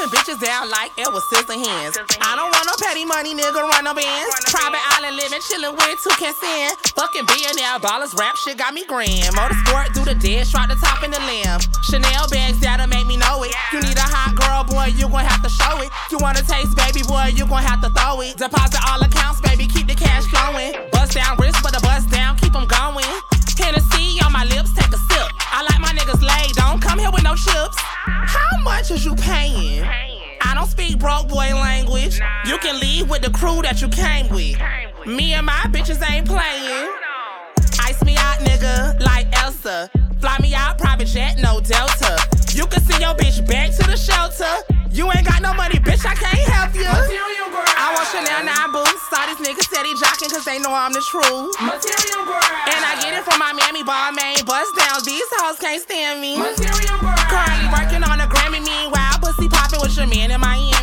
Chopping 0.00 0.16
bitches 0.16 0.40
down 0.40 0.70
like 0.70 0.92
it 0.96 1.12
was 1.12 1.20
scissor 1.28 1.60
hands. 1.60 1.98
I 2.24 2.32
don't 2.32 2.48
want 2.48 2.64
no 2.64 2.72
petty 2.80 3.04
money, 3.04 3.36
nigga, 3.36 3.60
run 3.60 3.84
no 3.84 3.92
bands. 3.92 4.32
Private 4.48 4.80
island 4.96 5.16
living, 5.16 5.44
chillin' 5.44 5.76
with 5.76 6.00
two 6.00 6.14
can 6.16 6.32
stand. 6.32 6.78
Fucking 6.96 7.26
billionaire 7.28 7.76
ballers, 7.84 8.16
rap 8.16 8.36
shit 8.36 8.56
got 8.56 8.72
me 8.72 8.86
grand. 8.88 9.28
Motorsport, 9.36 9.92
do 9.92 10.04
the 10.04 10.14
dead, 10.16 10.46
strike 10.46 10.72
the 10.72 10.76
top 10.80 11.04
in 11.04 11.10
the 11.10 11.20
limb. 11.28 11.60
Chanel 11.84 12.28
bags 12.32 12.60
that'll 12.60 12.88
make 12.88 13.06
me 13.06 13.16
know 13.20 13.44
it. 13.44 13.52
You 13.72 13.84
need 13.84 13.96
a 14.00 14.08
hot 14.08 14.32
girl, 14.40 14.64
boy, 14.64 14.88
you 14.96 15.04
gon' 15.04 15.24
have 15.24 15.42
to 15.44 15.52
show 15.52 15.76
it. 15.84 15.92
You 16.08 16.16
wanna 16.16 16.40
taste, 16.48 16.72
baby, 16.80 17.04
boy, 17.04 17.36
you 17.36 17.44
gon' 17.44 17.60
have 17.60 17.84
to 17.84 17.92
throw 17.92 18.24
it. 18.24 18.40
Deposit 18.40 18.80
all 18.88 19.04
accounts, 19.04 19.44
baby, 19.44 19.68
keep 19.68 19.84
the 19.84 19.94
cash 19.94 20.24
flowing. 20.32 20.49
Bitches 35.90 36.06
ain't 36.06 36.26
playing. 36.26 36.86
Ice 37.82 37.98
me 38.06 38.14
out, 38.14 38.38
nigga, 38.46 38.94
like 39.02 39.26
Elsa. 39.42 39.90
Fly 40.20 40.38
me 40.38 40.54
out, 40.54 40.78
private 40.78 41.08
jet, 41.08 41.42
no 41.42 41.58
Delta. 41.58 42.14
You 42.54 42.66
can 42.70 42.78
send 42.86 43.02
your 43.02 43.14
bitch 43.18 43.42
back 43.42 43.74
to 43.74 43.82
the 43.90 43.96
shelter. 43.96 44.46
You 44.94 45.10
ain't 45.10 45.26
got 45.26 45.42
no 45.42 45.52
money, 45.52 45.82
bitch, 45.82 46.06
I 46.06 46.14
can't 46.14 46.46
help 46.46 46.78
you. 46.78 46.86
Material 46.86 47.50
girl. 47.50 47.66
I 47.74 47.90
want 47.90 48.06
Chanel 48.06 48.38
9 48.38 48.70
boots. 48.70 49.02
All 49.10 49.26
these 49.26 49.42
niggas 49.42 49.66
steady 49.66 49.90
jocking 49.98 50.30
cause 50.30 50.44
they 50.44 50.62
know 50.62 50.70
I'm 50.70 50.94
the 50.94 51.02
truth. 51.10 51.58
Material 51.58 52.22
girl. 52.22 52.38
And 52.38 52.82
I 52.86 52.94
get 53.02 53.18
it 53.18 53.26
from 53.26 53.42
my 53.42 53.50
mammy 53.50 53.82
Balmain 53.82 54.46
bust 54.46 54.70
downs. 54.78 55.02
These 55.02 55.26
hoes 55.42 55.58
can't 55.58 55.82
stand 55.82 56.20
me. 56.22 56.38
Material 56.38 57.02
girl. 57.02 57.18
Currently 57.26 57.66
working 57.74 58.06
on 58.06 58.22
a 58.22 58.30
Grammy. 58.30 58.62
Meanwhile, 58.62 59.18
pussy 59.18 59.50
popping 59.50 59.82
with 59.82 59.98
your 59.98 60.06
man 60.06 60.30
in 60.30 60.38
Miami. 60.38 60.79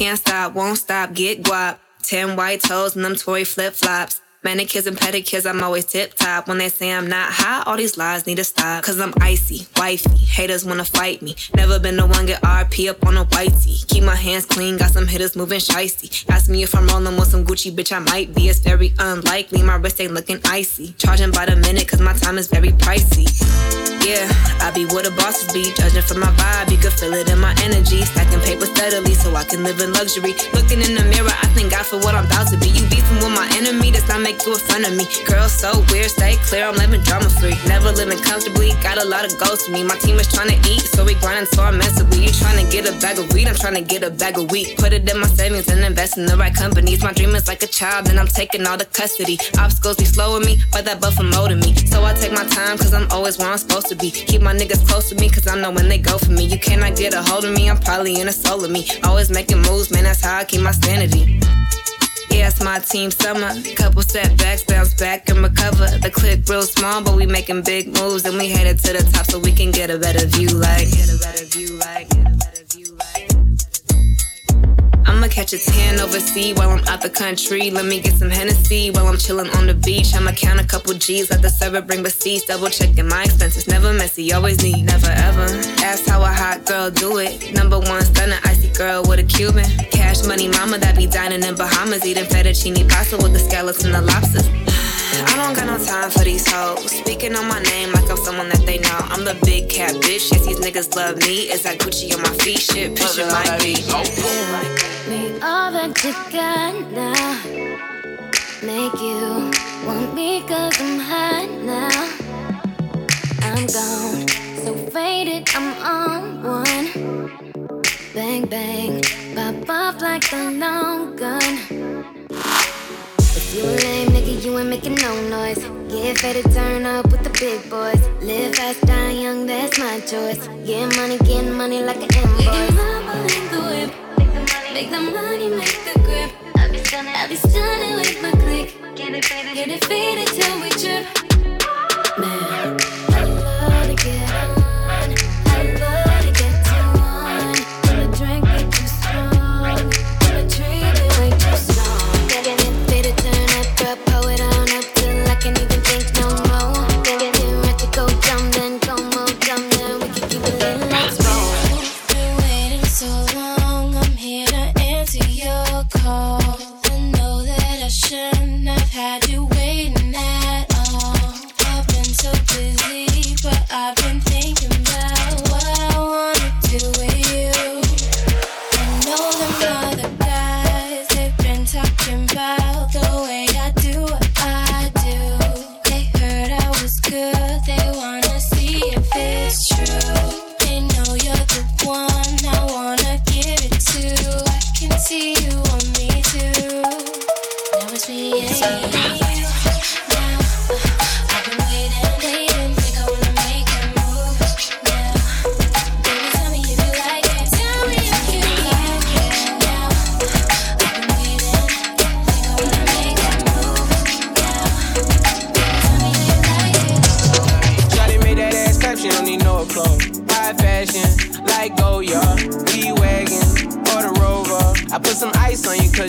Can't 0.00 0.18
stop, 0.18 0.54
won't 0.54 0.78
stop, 0.78 1.12
get 1.12 1.42
guap. 1.42 1.76
Ten 2.02 2.34
white 2.34 2.62
toes 2.62 2.96
and 2.96 3.04
them 3.04 3.16
toy 3.16 3.44
flip 3.44 3.74
flops. 3.74 4.22
Manicures 4.42 4.86
and 4.86 4.96
pedicures, 4.96 5.44
I'm 5.44 5.62
always 5.62 5.84
tip 5.84 6.14
top. 6.14 6.48
When 6.48 6.56
they 6.56 6.70
say 6.70 6.90
I'm 6.90 7.06
not 7.08 7.30
hot, 7.30 7.64
all 7.66 7.76
these 7.76 7.98
lies 7.98 8.26
need 8.26 8.36
to 8.36 8.44
stop. 8.44 8.82
Cause 8.82 8.98
I'm 8.98 9.12
icy, 9.20 9.66
wifey. 9.76 10.16
Haters 10.16 10.64
wanna 10.64 10.86
fight 10.86 11.20
me. 11.20 11.36
Never 11.54 11.78
been 11.78 11.98
the 11.98 12.06
one 12.06 12.24
get 12.24 12.40
RP 12.40 12.88
up 12.88 13.04
on 13.06 13.18
a 13.18 13.26
whitey. 13.26 13.86
Keep 13.88 14.04
my 14.04 14.16
hands 14.16 14.46
clean, 14.46 14.78
got 14.78 14.92
some 14.92 15.06
hitters 15.06 15.36
moving 15.36 15.60
shicey. 15.60 16.24
Ask 16.30 16.48
me 16.48 16.62
if 16.62 16.74
I'm 16.74 16.86
rolling 16.86 17.16
with 17.18 17.28
some 17.28 17.44
Gucci, 17.44 17.70
bitch, 17.70 17.94
I 17.94 17.98
might 17.98 18.34
be. 18.34 18.48
It's 18.48 18.60
very 18.60 18.94
unlikely, 18.98 19.62
my 19.62 19.74
wrist 19.74 20.00
ain't 20.00 20.14
looking 20.14 20.40
icy. 20.46 20.94
Charging 20.96 21.32
by 21.32 21.44
the 21.44 21.56
minute, 21.56 21.86
cause 21.86 22.00
my 22.00 22.14
time 22.14 22.38
is 22.38 22.46
very 22.46 22.70
pricey. 22.70 23.28
Yeah, 24.00 24.26
I 24.64 24.72
be 24.74 24.86
where 24.86 25.04
the 25.04 25.12
bosses 25.12 25.52
be, 25.52 25.70
judging 25.76 26.00
from 26.00 26.20
my 26.20 26.32
vibe. 26.40 26.72
You 26.72 26.78
can 26.78 26.90
feel 26.90 27.12
it 27.12 27.28
in 27.28 27.38
my 27.38 27.54
energy. 27.62 28.00
Stacking 28.08 28.40
paper 28.40 28.64
steadily 28.64 29.12
so 29.12 29.36
I 29.36 29.44
can 29.44 29.62
live 29.62 29.78
in 29.80 29.92
luxury. 29.92 30.32
Looking 30.56 30.80
in 30.80 30.96
the 30.96 31.04
mirror, 31.12 31.28
I 31.28 31.46
thank 31.52 31.70
God 31.70 31.84
for 31.84 31.98
what 32.00 32.14
I'm 32.14 32.24
about 32.24 32.48
to 32.48 32.56
be. 32.56 32.72
You 32.72 32.88
beefing 32.88 33.20
with 33.20 33.36
my 33.36 33.46
enemy, 33.54 33.92
does 33.92 34.08
not 34.08 34.20
make 34.30 34.46
you 34.46 34.54
a 34.54 34.58
friend 34.58 34.84
of 34.86 34.94
me. 34.94 35.06
Girl, 35.26 35.48
so 35.48 35.84
weird, 35.90 36.10
stay 36.10 36.36
clear, 36.46 36.64
I'm 36.64 36.76
living 36.76 37.02
drama 37.02 37.28
free. 37.28 37.54
Never 37.66 37.90
living 37.90 38.18
comfortably, 38.22 38.70
got 38.82 38.96
a 39.02 39.04
lot 39.04 39.24
of 39.24 39.36
goals 39.38 39.64
to 39.64 39.72
me. 39.72 39.82
My 39.82 39.96
team 39.96 40.16
is 40.20 40.28
trying 40.30 40.50
to 40.54 40.58
eat, 40.70 40.82
so 40.94 41.04
we 41.04 41.14
grinding 41.14 41.46
so 41.46 41.66
immensely. 41.66 42.06
You 42.24 42.30
trying 42.30 42.64
to 42.64 42.70
get 42.70 42.86
a 42.86 42.92
bag 43.00 43.18
of 43.18 43.32
weed, 43.32 43.48
I'm 43.48 43.56
trying 43.56 43.74
to 43.74 43.82
get 43.82 44.04
a 44.04 44.10
bag 44.10 44.38
of 44.38 44.50
wheat. 44.50 44.76
Put 44.78 44.92
it 44.92 45.08
in 45.10 45.18
my 45.18 45.26
savings 45.26 45.68
and 45.68 45.82
invest 45.84 46.16
in 46.16 46.26
the 46.26 46.36
right 46.36 46.54
companies. 46.54 47.02
My 47.02 47.12
dream 47.12 47.34
is 47.34 47.48
like 47.48 47.62
a 47.64 47.66
child, 47.66 48.08
and 48.08 48.20
I'm 48.20 48.28
taking 48.28 48.66
all 48.66 48.76
the 48.76 48.84
custody. 48.84 49.36
Obstacles 49.58 49.96
be 49.96 50.04
slowing 50.04 50.44
me, 50.46 50.58
but 50.70 50.84
that 50.84 51.00
buffer 51.00 51.24
molding 51.24 51.60
me. 51.60 51.74
So 51.86 52.04
I 52.04 52.14
take 52.14 52.32
my 52.32 52.44
time, 52.44 52.78
cause 52.78 52.94
I'm 52.94 53.10
always 53.10 53.36
where 53.38 53.50
I'm 53.50 53.58
supposed 53.58 53.88
to 53.88 53.96
be. 53.96 54.10
Keep 54.10 54.42
my 54.42 54.54
niggas 54.54 54.86
close 54.86 55.08
to 55.10 55.16
me, 55.16 55.28
cause 55.28 55.48
I 55.48 55.60
know 55.60 55.72
when 55.72 55.88
they 55.88 55.98
go 55.98 56.18
for 56.18 56.30
me. 56.30 56.44
You 56.44 56.58
cannot 56.58 56.96
get 56.96 57.14
a 57.14 57.22
hold 57.22 57.44
of 57.44 57.52
me, 57.52 57.68
I'm 57.68 57.80
probably 57.80 58.20
in 58.20 58.28
a 58.28 58.32
soul 58.32 58.64
of 58.64 58.70
me. 58.70 58.86
Always 59.02 59.28
making 59.28 59.62
moves, 59.62 59.90
man, 59.90 60.04
that's 60.04 60.22
how 60.24 60.38
I 60.38 60.44
keep 60.44 60.60
my 60.60 60.70
sanity. 60.70 61.40
Yeah, 62.30 62.48
it's 62.48 62.62
my 62.62 62.78
team 62.78 63.10
summer. 63.10 63.50
Couple 63.74 64.02
setbacks, 64.02 64.64
bounce 64.64 64.94
back 64.94 65.28
and 65.28 65.42
recover. 65.42 65.86
The 65.98 66.10
clip 66.10 66.48
real 66.48 66.62
small, 66.62 67.02
but 67.02 67.16
we 67.16 67.26
making 67.26 67.62
big 67.62 67.86
moves 67.88 68.24
and 68.24 68.36
we 68.38 68.48
headed 68.48 68.78
to 68.80 68.92
the 68.92 69.10
top 69.12 69.26
so 69.26 69.38
we 69.38 69.52
can 69.52 69.70
get 69.70 69.90
a 69.90 69.98
better 69.98 70.26
view. 70.26 70.48
Like, 70.48 70.90
get 70.90 71.12
a 71.12 71.18
better 71.18 71.44
view. 71.44 71.76
Like, 71.78 72.08
I'ma 75.20 75.28
catch 75.28 75.52
a 75.52 75.58
tan 75.58 76.00
overseas 76.00 76.54
while 76.54 76.70
I'm 76.70 76.82
out 76.88 77.02
the 77.02 77.10
country. 77.10 77.70
Let 77.70 77.84
me 77.84 78.00
get 78.00 78.14
some 78.14 78.30
Hennessy 78.30 78.90
while 78.90 79.06
I'm 79.06 79.16
chillin' 79.16 79.54
on 79.54 79.66
the 79.66 79.74
beach. 79.74 80.14
I'ma 80.14 80.32
count 80.32 80.58
a 80.58 80.64
couple 80.64 80.94
G's, 80.94 81.30
let 81.30 81.42
the 81.42 81.50
server 81.50 81.82
bring 81.82 82.02
receipts. 82.02 82.46
Double 82.46 82.68
checking 82.68 83.06
my 83.06 83.24
expenses, 83.24 83.68
never 83.68 83.92
messy, 83.92 84.32
always 84.32 84.62
need, 84.62 84.82
never 84.82 85.10
ever. 85.10 85.44
Ask 85.84 86.06
how 86.08 86.22
a 86.22 86.26
hot 86.26 86.64
girl 86.64 86.90
do 86.90 87.18
it. 87.18 87.52
Number 87.52 87.78
one 87.78 88.00
stunner, 88.00 88.38
icy 88.44 88.72
girl 88.72 89.02
with 89.06 89.20
a 89.20 89.24
Cuban. 89.24 89.68
Cash 89.90 90.24
money 90.24 90.48
mama 90.48 90.78
that 90.78 90.96
be 90.96 91.06
dining 91.06 91.44
in 91.44 91.54
Bahamas, 91.54 92.06
eating 92.06 92.24
fettuccine 92.24 92.88
pasta 92.88 93.18
with 93.18 93.34
the 93.34 93.40
scallops 93.40 93.84
and 93.84 93.92
the 93.92 94.00
lobsters. 94.00 94.48
I 95.26 95.36
don't 95.36 95.54
got 95.54 95.66
no 95.66 95.84
time 95.84 96.10
for 96.10 96.24
these 96.24 96.46
hoes. 96.50 96.90
Speaking 96.90 97.34
on 97.36 97.46
my 97.48 97.60
name 97.62 97.92
like 97.92 98.08
I'm 98.10 98.16
someone 98.16 98.48
that 98.48 98.64
they 98.66 98.78
know. 98.78 98.98
I'm 99.12 99.24
the 99.24 99.38
big 99.44 99.68
cat 99.68 99.94
bitch. 99.96 100.32
Yes, 100.32 100.46
these 100.46 100.60
niggas 100.60 100.94
love 100.96 101.18
me. 101.18 101.50
Is 101.50 101.62
that 101.62 101.78
Gucci 101.78 102.14
on 102.14 102.22
my 102.22 102.32
feet? 102.38 102.60
Shit, 102.60 102.96
picture 102.96 103.26
my 103.26 103.58
beat. 103.58 103.86
Me 105.10 105.32
all 105.42 105.72
that 105.72 105.90
got 106.30 106.90
now 106.92 107.34
Make 108.62 108.94
you 109.00 109.50
want 109.86 110.14
me 110.14 110.42
cause 110.46 110.80
I'm 110.80 111.00
hot 111.00 111.50
now 111.64 111.88
I'm 113.42 113.66
gone, 113.66 114.28
so 114.62 114.74
faded, 114.92 115.48
I'm 115.54 115.68
on 115.82 116.42
one 116.44 117.80
Bang 118.14 118.46
bang, 118.46 119.02
pop 119.34 119.68
off 119.68 120.02
like 120.02 120.32
a 120.32 120.50
long 120.50 121.16
gun 121.16 122.20
you 123.54 123.64
a 123.64 123.74
lame 123.82 124.08
nigga, 124.08 124.44
you 124.44 124.58
ain't 124.58 124.68
making 124.68 124.94
no 124.96 125.28
noise. 125.28 125.58
Get 125.88 126.18
fed 126.18 126.36
to 126.36 126.54
turn 126.54 126.86
up 126.86 127.10
with 127.10 127.22
the 127.24 127.30
big 127.30 127.68
boys. 127.68 128.00
Live 128.22 128.54
fast, 128.54 128.80
die 128.82 129.10
young, 129.10 129.46
that's 129.46 129.78
my 129.78 129.98
choice. 130.00 130.46
Get 130.64 130.94
money, 130.96 131.18
get 131.18 131.52
money 131.52 131.82
like 131.82 131.96
an 131.96 132.10
invoice. 132.14 132.46
Make 133.26 133.50
the 133.50 133.60
whip. 133.68 133.90
Make 134.72 134.90
the 134.90 135.00
money, 135.00 135.48
make 135.48 135.78
the 135.84 135.98
grip. 136.00 136.30
I'll 136.56 136.70
be 136.70 136.78
stunning, 136.78 137.14
I'll 137.14 137.28
be 137.28 137.36
stunning 137.36 137.94
with 137.96 138.22
my 138.22 138.30
click. 138.30 138.96
Get 138.96 139.14
it 139.14 139.24
faded, 139.24 139.54
get 139.54 139.68
it 139.68 139.84
faded 139.84 140.28
till 140.28 140.60
we 140.60 140.70
trip. 140.70 141.06
Man, 142.18 142.99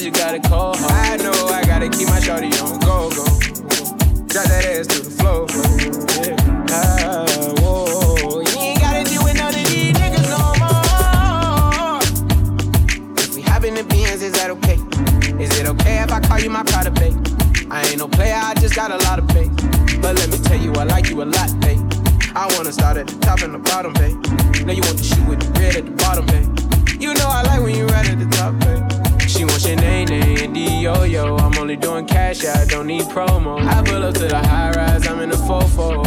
cause 0.01 0.05
you 0.05 0.11
got 0.11 0.33
a 0.33 0.39
cold 0.49 0.77
heart. 0.77 0.91
I 0.91 1.17
know 1.17 1.47
I 1.47 1.63
gotta 1.63 1.89
keep 1.89 2.07
my 2.07 2.19
shawty 2.19 2.51
on 2.63 2.79
go, 2.79 3.09
go. 3.11 3.25
Drop 4.27 4.45
that 4.47 4.65
ass 4.65 4.87
to 4.87 5.01
the 5.01 5.11
floor. 5.11 5.45
Yeah. 6.25 6.35
Ah, 6.71 7.25
whoa. 7.61 8.41
You 8.41 8.59
ain't 8.59 8.79
gotta 8.79 9.03
deal 9.03 9.23
with 9.23 9.37
none 9.37 9.53
of 9.53 9.65
these 9.69 9.93
niggas 9.93 10.29
no 10.29 10.41
more. 10.61 11.99
If 13.17 13.35
we 13.35 13.41
hop 13.41 13.63
in 13.63 13.75
the 13.75 13.83
Benz, 13.83 14.21
is 14.23 14.33
that 14.33 14.49
okay? 14.49 14.79
Is 15.41 15.59
it 15.59 15.67
okay 15.67 16.01
if 16.01 16.11
I 16.11 16.19
call 16.19 16.39
you 16.39 16.49
my 16.49 16.63
Prada 16.63 16.91
babe? 16.91 17.17
I 17.69 17.87
ain't 17.87 17.99
no 17.99 18.07
player, 18.07 18.35
I 18.35 18.53
just 18.55 18.75
got 18.75 18.91
a 18.91 18.97
lot 19.05 19.19
of 19.19 19.29
faith. 19.31 19.51
But 20.01 20.15
let 20.15 20.29
me 20.29 20.37
tell 20.39 20.59
you, 20.59 20.73
I 20.73 20.83
like 20.83 21.09
you 21.09 21.21
a 21.21 21.25
lot, 21.25 21.59
babe. 21.59 21.79
I 22.33 22.47
wanna 22.57 22.71
start 22.71 22.97
at 22.97 23.07
the 23.07 23.19
top 23.19 23.41
and 23.41 23.53
the 23.53 23.59
bottom, 23.59 23.93
babe. 23.93 24.17
Now 24.65 24.73
you 24.73 24.81
want 24.81 24.97
the 24.97 25.10
doing 32.41 32.53
cash, 32.53 32.61
I 32.61 32.65
don't 32.65 32.87
need 32.87 33.03
promo. 33.03 33.59
I 33.65 33.83
pull 33.83 34.03
up 34.03 34.13
to 34.15 34.27
the 34.27 34.37
high 34.37 34.71
rise, 34.71 35.07
I'm 35.07 35.19
in 35.19 35.29
the 35.29 35.35
fofo. 35.35 36.03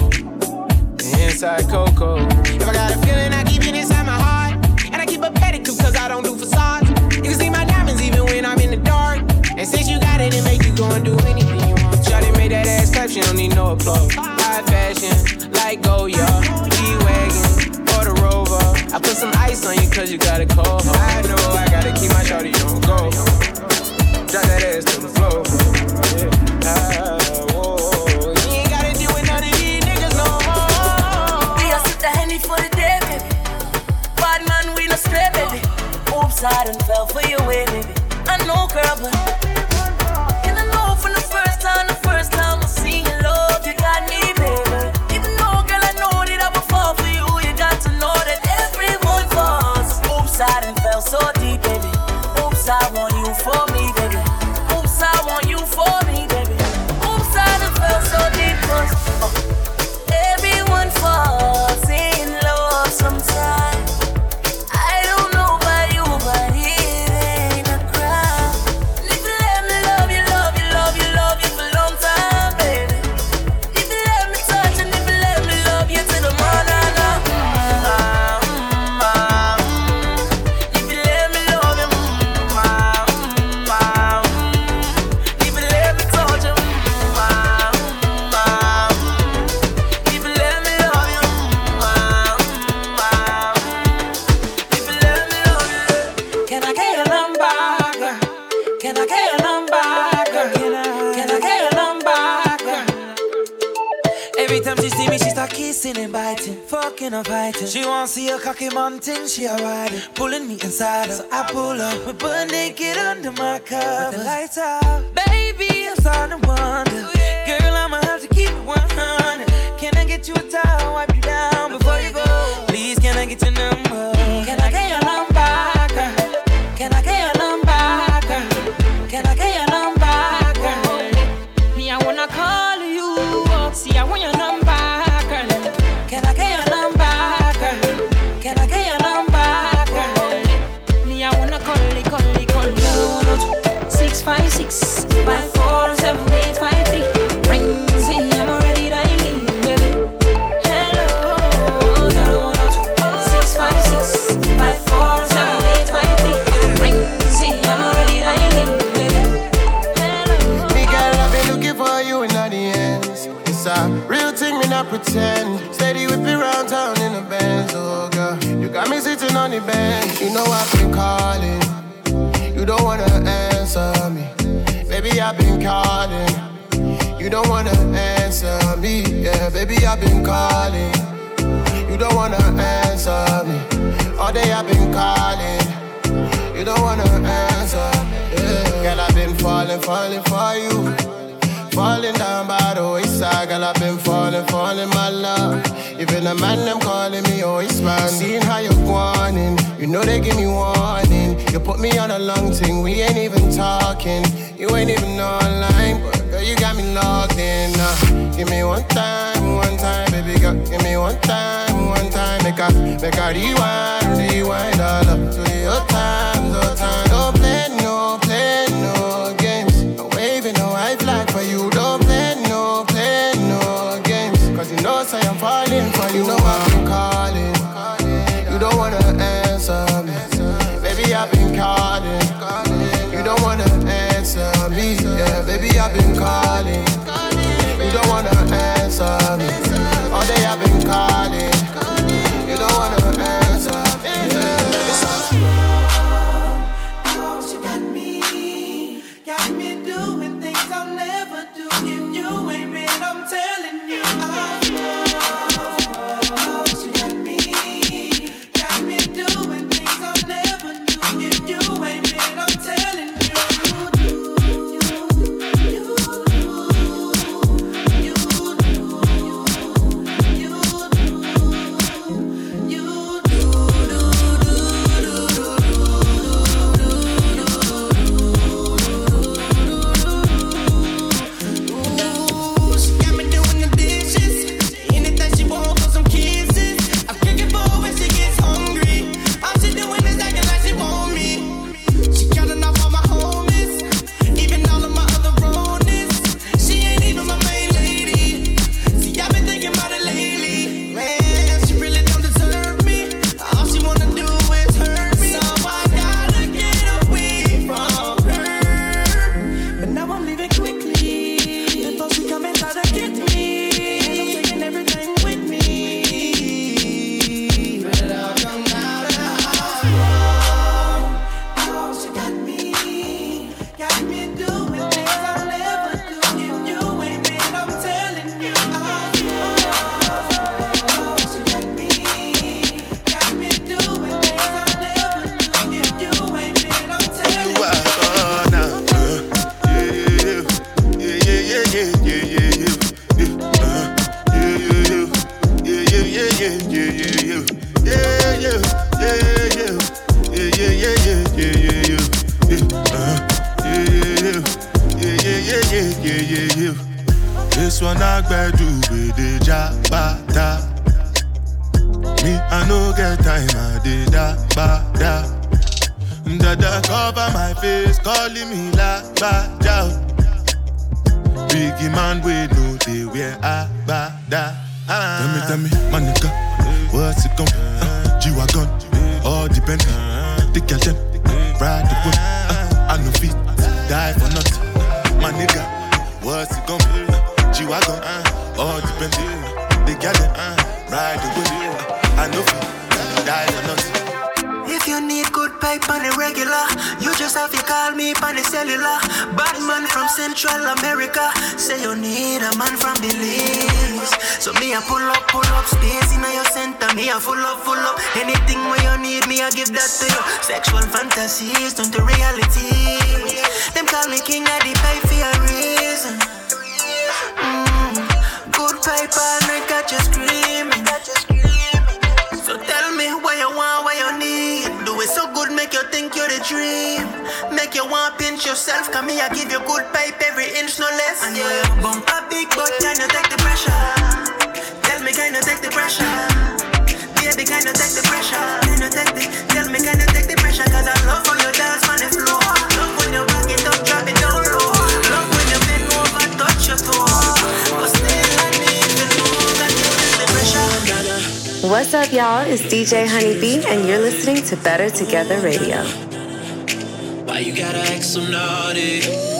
The 0.98 1.24
inside 1.24 1.68
Coco. 1.68 2.26
If 2.26 2.68
I 2.68 2.72
got 2.72 2.94
a 2.94 2.98
feeling, 3.06 3.32
I 3.32 3.44
keep 3.44 3.62
it 3.62 3.74
inside 3.74 4.06
my 4.06 4.18
heart. 4.18 4.54
And 4.86 4.96
I 4.96 5.06
keep 5.06 5.22
a 5.22 5.30
pedicure 5.30 5.78
cause 5.78 5.96
I 5.96 6.08
don't 6.08 6.24
do 6.24 6.36
facades. 6.36 6.88
You 7.16 7.22
can 7.22 7.34
see 7.34 7.50
my 7.50 7.64
diamonds 7.64 8.02
even 8.02 8.24
when 8.24 8.44
I'm 8.44 8.58
in 8.58 8.70
the 8.70 8.76
dark. 8.76 9.20
And 9.56 9.66
since 9.66 9.88
you 9.88 10.00
got 10.00 10.20
it, 10.20 10.34
it 10.34 10.44
make 10.44 10.64
you 10.64 10.74
go 10.76 10.90
and 10.90 11.04
do 11.04 11.16
anything 11.26 11.60
you 11.68 11.74
want. 11.82 11.96
Shawty 12.04 12.36
made 12.36 12.52
that 12.52 12.66
ass 12.66 12.90
clap, 12.90 13.10
she 13.10 13.20
don't 13.20 13.36
need 13.36 13.54
no 13.54 13.72
applause. 13.72 14.12
High 14.14 14.62
fashion, 14.62 15.50
like 15.52 15.82
Goya, 15.82 16.26
G-Wagon, 16.74 17.70
or 17.94 18.04
the 18.08 18.18
Rover. 18.22 18.64
I 18.94 18.98
put 18.98 19.16
some 19.16 19.32
ice 19.36 19.66
on 19.66 19.76
you 19.76 19.88
cause 19.90 20.10
you 20.10 20.18
got 20.18 20.40
a 20.40 20.46
cold 20.46 20.82
heart. 20.84 21.43
I 36.44 36.64
done 36.64 36.78
fell 36.80 37.06
for 37.06 37.22
way, 37.46 37.64
baby. 37.64 37.94
I 38.26 38.36
know, 38.44 38.66
girl, 38.68 38.96
but 39.00 39.33
she? 109.34 109.48
you 169.54 170.34
know 170.34 170.44
I've 170.46 170.72
been 170.72 170.92
calling. 170.92 171.62
You 172.56 172.66
don't 172.66 172.82
wanna 172.82 173.04
answer 173.24 174.10
me. 174.10 174.26
Baby, 174.88 175.20
I've 175.20 175.38
been 175.38 175.62
calling. 175.62 176.34
You 177.20 177.30
don't 177.30 177.48
wanna 177.48 177.70
answer 177.70 178.58
me. 178.78 179.02
Yeah, 179.22 179.50
baby, 179.50 179.86
I've 179.86 180.00
been 180.00 180.24
calling. 180.24 180.92
You 181.88 181.96
don't 181.96 182.16
wanna 182.16 182.42
answer 182.60 183.44
me. 183.46 183.58
All 184.18 184.32
day 184.32 184.50
I've 184.52 184.66
been 184.66 184.92
calling. 184.92 185.62
You 186.56 186.64
don't 186.64 186.80
wanna 186.80 187.04
answer. 187.04 187.90
Yeah. 188.32 188.82
Girl, 188.82 189.00
I've 189.00 189.14
been 189.14 189.34
falling, 189.36 189.80
falling 189.82 190.22
for 190.24 190.54
you. 190.64 190.96
Falling 191.70 192.14
down 192.14 192.48
by 192.48 192.74
the 192.74 192.90
wayside, 192.92 193.48
girl, 193.48 193.64
I've 193.64 193.74
been 193.76 193.98
falling, 193.98 194.46
falling, 194.46 194.88
my 194.90 195.10
love. 195.10 195.83
Even 195.98 196.26
a 196.26 196.34
man 196.34 196.58
them 196.64 196.80
calling 196.80 197.22
me 197.24 197.42
oh 197.44 197.60
oh, 197.60 197.82
man. 197.82 198.08
Seeing 198.08 198.42
how 198.42 198.58
you're 198.58 198.74
warning, 198.84 199.56
you 199.78 199.86
know 199.86 200.02
they 200.02 200.20
give 200.20 200.36
me 200.36 200.46
warning. 200.46 201.38
You 201.52 201.60
put 201.60 201.78
me 201.78 201.96
on 201.98 202.10
a 202.10 202.18
long 202.18 202.52
thing, 202.52 202.82
we 202.82 203.02
ain't 203.02 203.16
even 203.16 203.50
talking. 203.52 204.24
You 204.58 204.74
ain't 204.74 204.90
even 204.90 205.20
online, 205.20 206.02
but 206.02 206.18
girl 206.30 206.42
you 206.42 206.56
got 206.56 206.76
me 206.76 206.92
logged 206.94 207.38
in. 207.38 207.72
Uh, 207.78 208.36
give 208.36 208.50
me 208.50 208.64
one 208.64 208.86
time, 208.88 209.54
one 209.54 209.76
time, 209.76 210.10
baby 210.10 210.38
girl. 210.40 210.54
Give 210.66 210.82
me 210.82 210.96
one 210.96 211.20
time, 211.20 211.86
one 211.88 212.10
time, 212.10 212.42
make 212.42 212.58
a 212.58 212.72
make 213.00 213.16
a 213.16 213.32
rewind, 213.32 214.18
rewind 214.18 214.80
all 214.80 215.08
up 215.08 215.43
ride 390.94 391.18
the. 391.18 391.42
I 392.22 392.30
know 392.30 392.46
you 392.46 393.20
die 393.26 393.50
or 393.50 393.62
not. 393.66 393.82
If 394.70 394.86
you 394.86 395.02
need 395.02 395.26
good 395.32 395.52
pipe 395.60 395.90
on 395.90 396.06
the 396.06 396.14
regular, 396.14 396.64
you 397.02 397.10
just 397.18 397.34
have 397.34 397.50
to 397.50 397.60
call 397.66 397.92
me 397.98 398.14
on 398.22 398.38
the 398.38 398.44
cellular. 398.46 398.98
Bad 399.34 399.58
man 399.66 399.84
from 399.90 400.06
Central 400.06 400.62
America, 400.78 401.34
say 401.58 401.82
you 401.82 401.98
need 401.98 402.46
a 402.46 402.52
man 402.54 402.74
from 402.78 402.94
Belize. 403.02 404.14
So 404.38 404.54
me 404.62 404.74
I 404.74 404.80
pull 404.86 405.02
up, 405.02 405.26
pull 405.26 405.46
up, 405.58 405.66
space 405.66 406.14
in 406.14 406.22
your 406.30 406.46
center. 406.54 406.86
Me 406.94 407.10
I 407.10 407.18
full 407.18 407.42
up, 407.42 407.66
full 407.66 407.82
up. 407.90 407.98
Anything 408.14 408.62
where 408.70 408.82
you 408.86 408.94
need, 409.02 409.26
me 409.26 409.42
I 409.42 409.50
give 409.50 409.74
that 409.74 409.90
to 409.98 410.06
you. 410.06 410.22
Sexual 410.46 410.86
fantasies 410.94 411.74
turn 411.74 411.90
to 411.90 412.02
reality. 412.06 412.70
Them 413.74 413.86
call 413.90 414.06
me 414.06 414.22
king 414.22 414.46
of 414.46 414.60
the 414.62 414.72
pipe 414.78 415.02
for 415.10 415.18
a 415.18 415.32
reason. 415.42 416.14
Mm. 417.42 417.98
Good 418.54 418.76
pipe 418.86 419.10
all 419.18 419.40
night, 419.50 419.66
got 419.66 419.90
you 419.90 419.98
screaming. 419.98 420.83
Think 425.94 426.16
you're 426.18 426.26
the 426.26 426.42
dream. 426.42 427.06
Make 427.54 427.78
you 427.78 427.86
want 427.86 428.18
pinch 428.18 428.44
yourself, 428.44 428.90
come 428.90 429.06
me, 429.06 429.20
I 429.20 429.28
give 429.30 429.46
you 429.46 429.62
good 429.62 429.86
pipe 429.94 430.18
every 430.26 430.50
inch, 430.58 430.82
no 430.82 430.90
less. 430.90 431.22
And 431.22 431.36
yeah, 431.38 431.46
you 431.46 431.82
bump 431.82 432.10
a 432.10 432.18
big 432.26 432.50
butt, 432.50 432.74
can 432.82 432.98
you 432.98 433.06
take 433.14 433.30
the 433.30 433.38
pressure? 433.38 433.78
Tell 434.82 435.00
me, 435.06 435.12
can 435.14 435.38
you 435.38 435.42
take 435.46 435.62
the 435.62 435.70
pressure? 435.70 436.10
Baby, 437.14 437.46
can 437.46 437.62
you 437.62 437.74
take 437.78 437.94
the 437.94 438.02
pressure? 438.10 438.42
Can 438.66 438.82
you 438.82 438.90
take 438.90 439.14
the, 439.14 439.22
tell 439.54 439.70
me, 439.70 439.78
can 439.78 440.02
you 440.02 440.08
take 440.10 440.26
the 440.26 440.34
pressure? 440.42 440.66
Cause 440.66 440.88
I 440.90 440.98
love 441.06 441.33
What's 451.74 451.92
up, 451.92 452.12
y'all? 452.12 452.46
It's 452.46 452.62
DJ 452.62 453.04
Hunnybee, 453.04 453.64
and 453.66 453.84
you're 453.88 453.98
listening 453.98 454.44
to 454.44 454.56
Better 454.58 454.88
Together 454.90 455.40
Radio. 455.40 455.82
Why 457.24 457.40
you 457.40 457.52
gotta 457.52 457.78
act 457.78 458.04
so 458.04 458.20
naughty? 458.30 459.33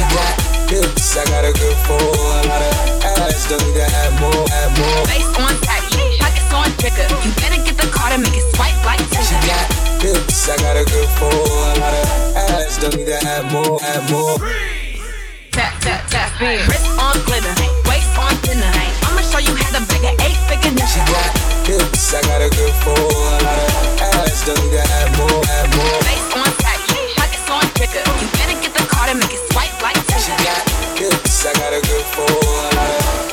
She 0.00 0.16
got 0.16 0.32
hips, 0.72 1.12
I 1.12 1.28
got 1.28 1.44
a 1.44 1.52
good 1.52 1.76
for 1.84 2.00
a 2.00 2.32
lot 2.48 2.48
of 2.48 3.04
ass. 3.04 3.52
Don't 3.52 3.60
need 3.60 3.76
to 3.76 3.84
have 3.84 4.16
more, 4.16 4.48
have 4.48 4.72
more. 4.80 5.04
Face 5.04 5.28
on 5.36 5.52
tight, 5.60 5.84
pockets 6.16 6.48
on 6.56 6.72
trigger. 6.80 7.04
You 7.20 7.28
better 7.36 7.60
get 7.60 7.76
the 7.76 7.84
card 7.92 8.16
and 8.16 8.24
make 8.24 8.32
it 8.32 8.48
swipe 8.56 8.80
like 8.80 9.04
She 9.04 9.36
got 9.44 9.68
hips, 10.00 10.48
I 10.48 10.56
got 10.56 10.80
a 10.80 10.88
good 10.88 11.10
for 11.20 11.28
a 11.28 11.76
lot 11.84 11.92
of 11.92 12.08
ass. 12.48 12.80
Don't 12.80 12.96
need 12.96 13.12
to 13.12 13.20
have 13.28 13.44
more, 13.52 13.76
have 13.84 14.08
more. 14.08 14.40
Tap, 15.52 15.76
tap, 15.84 16.08
tap, 16.08 16.32
yeah. 16.40 16.64
Wrist 16.64 16.88
on 16.96 17.20
glitter, 17.28 17.52
waist 17.84 18.16
on 18.16 18.32
thinner. 18.40 18.72
I'ma 19.04 19.20
show 19.20 19.36
you 19.36 19.52
how 19.52 19.68
to 19.76 19.84
big 19.84 20.00
an 20.08 20.16
eight 20.24 20.40
figure 20.48 20.72
nigga. 20.72 20.88
She 20.88 21.04
got 21.12 21.28
hips, 21.68 22.16
I 22.16 22.24
got 22.24 22.40
a 22.40 22.48
good 22.48 22.72
for 22.80 22.96
a 22.96 23.44
lot 23.44 23.44
of 23.44 24.16
ass. 24.16 24.48
Don't 24.48 24.56
need 24.64 24.80
to 24.80 24.80
have 24.80 25.12
more, 25.20 25.44
have 25.44 25.68
more. 25.76 26.00
Face 26.08 26.32
on 26.40 26.48
tight, 26.56 26.69
on 27.50 27.66
ticker. 27.74 28.02
You 28.22 28.28
better 28.38 28.56
get 28.62 28.72
the 28.72 28.84
card 28.86 29.10
and 29.10 29.18
make 29.18 29.34
it 29.34 29.42
swipe 29.50 29.74
like 29.82 29.98
Tinder. 30.06 30.22
She 30.22 30.34
got 30.46 30.62
kicks, 30.94 31.46
I 31.46 31.52
got 31.58 31.72
a 31.74 31.80
good 31.82 32.06
four. 32.14 32.40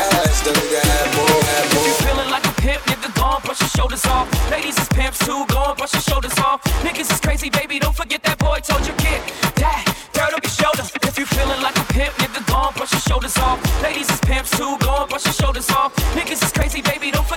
Ass, 0.01 0.41
the 0.41 0.51
nigga 0.57 0.82
had 0.82 1.07
more, 1.15 1.30
more. 1.30 1.86
If 1.86 1.88
you 1.88 1.95
feeling 2.05 2.30
like 2.30 2.45
a 2.45 2.53
pimp, 2.61 2.82
nigga, 2.89 3.09
go 3.15 3.24
on, 3.38 3.41
brush 3.45 3.61
your 3.61 3.70
shoulders 3.70 4.05
off. 4.05 4.26
Ladies 4.51 4.78
is 4.78 4.89
pimps 4.89 5.20
too, 5.26 5.45
go 5.47 5.57
on, 5.70 5.76
brush 5.78 5.93
your 5.93 6.01
shoulders 6.01 6.38
off. 6.39 6.63
Niggas 6.82 7.11
is 7.13 7.20
crazy, 7.20 7.49
baby, 7.49 7.80
don't 7.80 7.95
forget 7.95 8.24
that 8.24 8.38
boy 8.39 8.59
told 8.59 8.86
you 8.88 8.93
kick 8.97 9.22
That 9.61 9.86
dirt 10.13 10.34
up 10.34 10.43
your 10.43 10.51
shoulders. 10.51 10.91
If 11.03 11.18
you 11.18 11.26
feeling 11.26 11.61
like 11.61 11.78
a 11.78 11.86
pimp, 11.93 12.13
nigga, 12.22 12.41
go 12.47 12.55
on, 12.55 12.74
brush 12.74 12.91
your 12.93 13.01
shoulders 13.01 13.38
off. 13.38 13.57
Ladies 13.84 14.09
is 14.09 14.20
pimps 14.22 14.51
too, 14.57 14.78
go 14.80 14.89
on, 15.01 15.09
brush 15.09 15.26
your 15.26 15.34
shoulders 15.34 15.70
off. 15.72 15.95
Niggas 16.18 16.41
is 16.43 16.51
crazy, 16.51 16.82
baby, 16.82 17.11
don't 17.11 17.28
forget. 17.28 17.37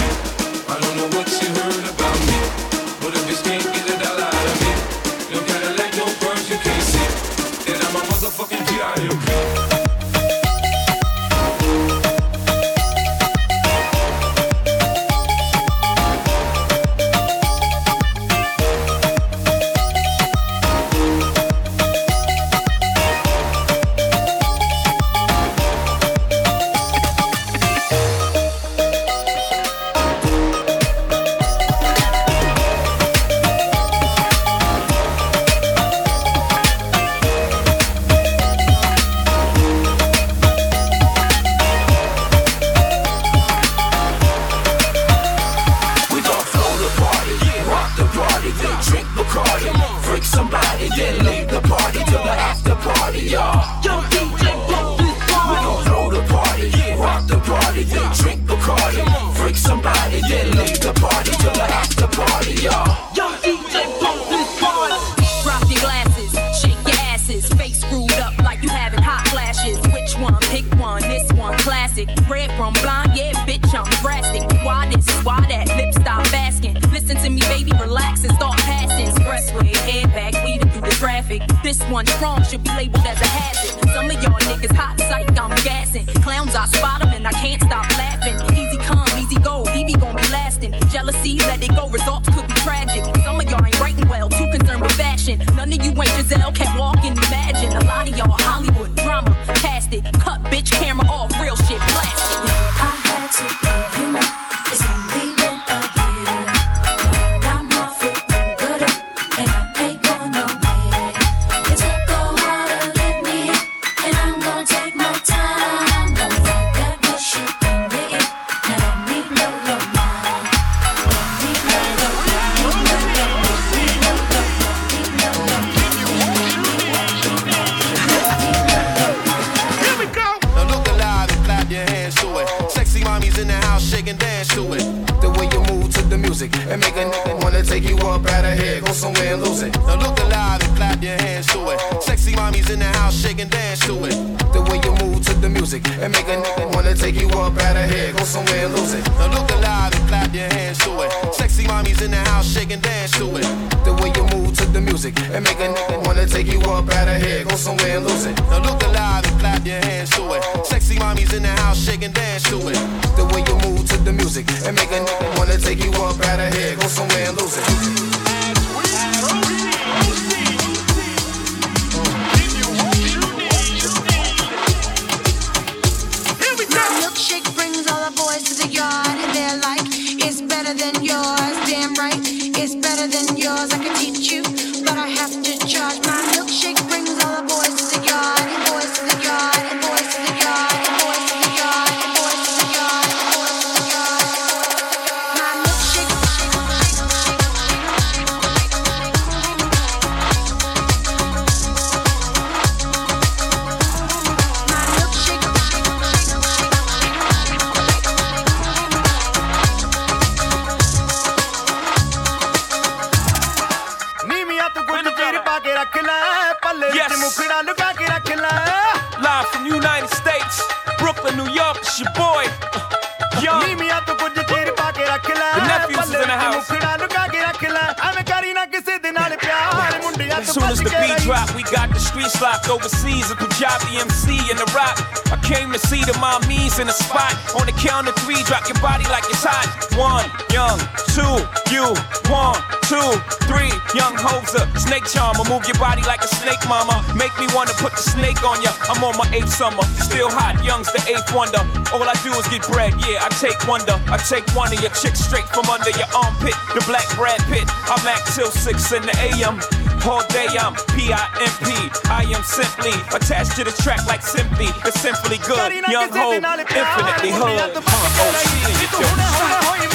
snake 245.01 245.21
charmer. 245.21 245.49
Move 245.49 245.65
your 245.67 245.77
body 245.77 246.01
like 246.03 246.21
a 246.21 246.27
snake, 246.27 246.61
mama. 246.67 247.03
Make 247.15 247.33
me 247.39 247.47
wanna 247.53 247.73
put 247.77 247.93
the 247.93 248.01
snake 248.01 248.43
on 248.43 248.61
ya. 248.61 248.71
I'm 248.89 249.03
on 249.03 249.17
my 249.17 249.27
eighth 249.33 249.53
summer, 249.53 249.83
still 249.97 250.29
hot. 250.29 250.63
Young's 250.63 250.91
the 250.91 251.01
eighth 251.09 251.33
wonder. 251.33 251.61
All 251.93 252.03
I 252.03 252.13
do 252.23 252.31
is 252.33 252.47
get 252.47 252.61
bread, 252.67 252.93
yeah. 253.07 253.25
I 253.25 253.29
take 253.39 253.57
wonder. 253.67 253.97
I 254.07 254.17
take 254.17 254.45
one 254.55 254.71
of 254.73 254.79
your 254.81 254.91
chicks 254.91 255.19
straight 255.19 255.47
from 255.49 255.65
under 255.69 255.89
your 255.91 256.09
armpit. 256.15 256.55
The 256.73 256.83
black 256.85 257.07
Brad 257.15 257.41
Pitt. 257.49 257.65
I'm 257.89 258.05
at 258.07 258.21
till 258.33 258.51
six 258.51 258.91
in 258.91 259.03
the 259.03 259.15
a.m. 259.17 259.59
All 260.05 260.25
day 260.33 260.49
I'm 260.57 260.73
P-I-M-P. 260.97 261.69
I 262.09 262.25
am 262.33 262.43
simply 262.43 262.93
attached 263.13 263.55
to 263.57 263.63
the 263.63 263.73
track 263.83 264.05
like 264.07 264.21
Simply. 264.21 264.69
It's 264.85 264.99
simply 264.99 265.37
good. 265.45 265.73
Young 265.89 266.09
Hov, 266.09 266.41
infinitely 266.41 267.31
hood. 267.31 267.69
I'm 267.69 268.13
OC, 268.17 268.49
it 268.81 268.91
don't. 268.97 269.21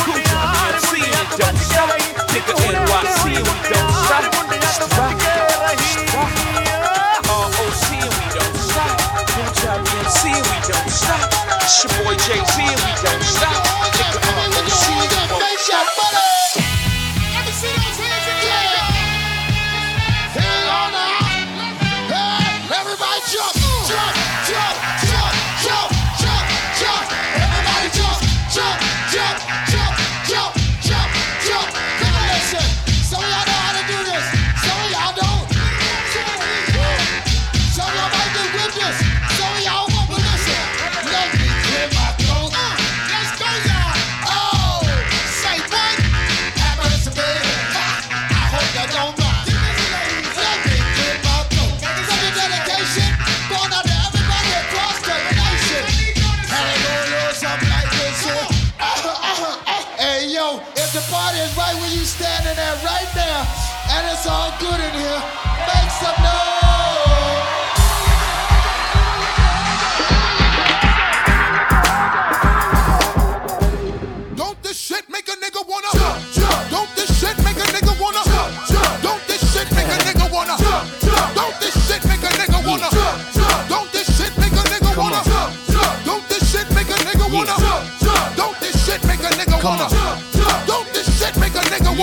Cool, 0.06 0.22
I'm 0.30 0.74
MC, 0.74 1.02
it 1.02 1.30
don't. 1.38 1.56
Nigga 2.30 2.54
NYC, 2.54 3.24
we 3.26 3.68
don't 3.70 3.95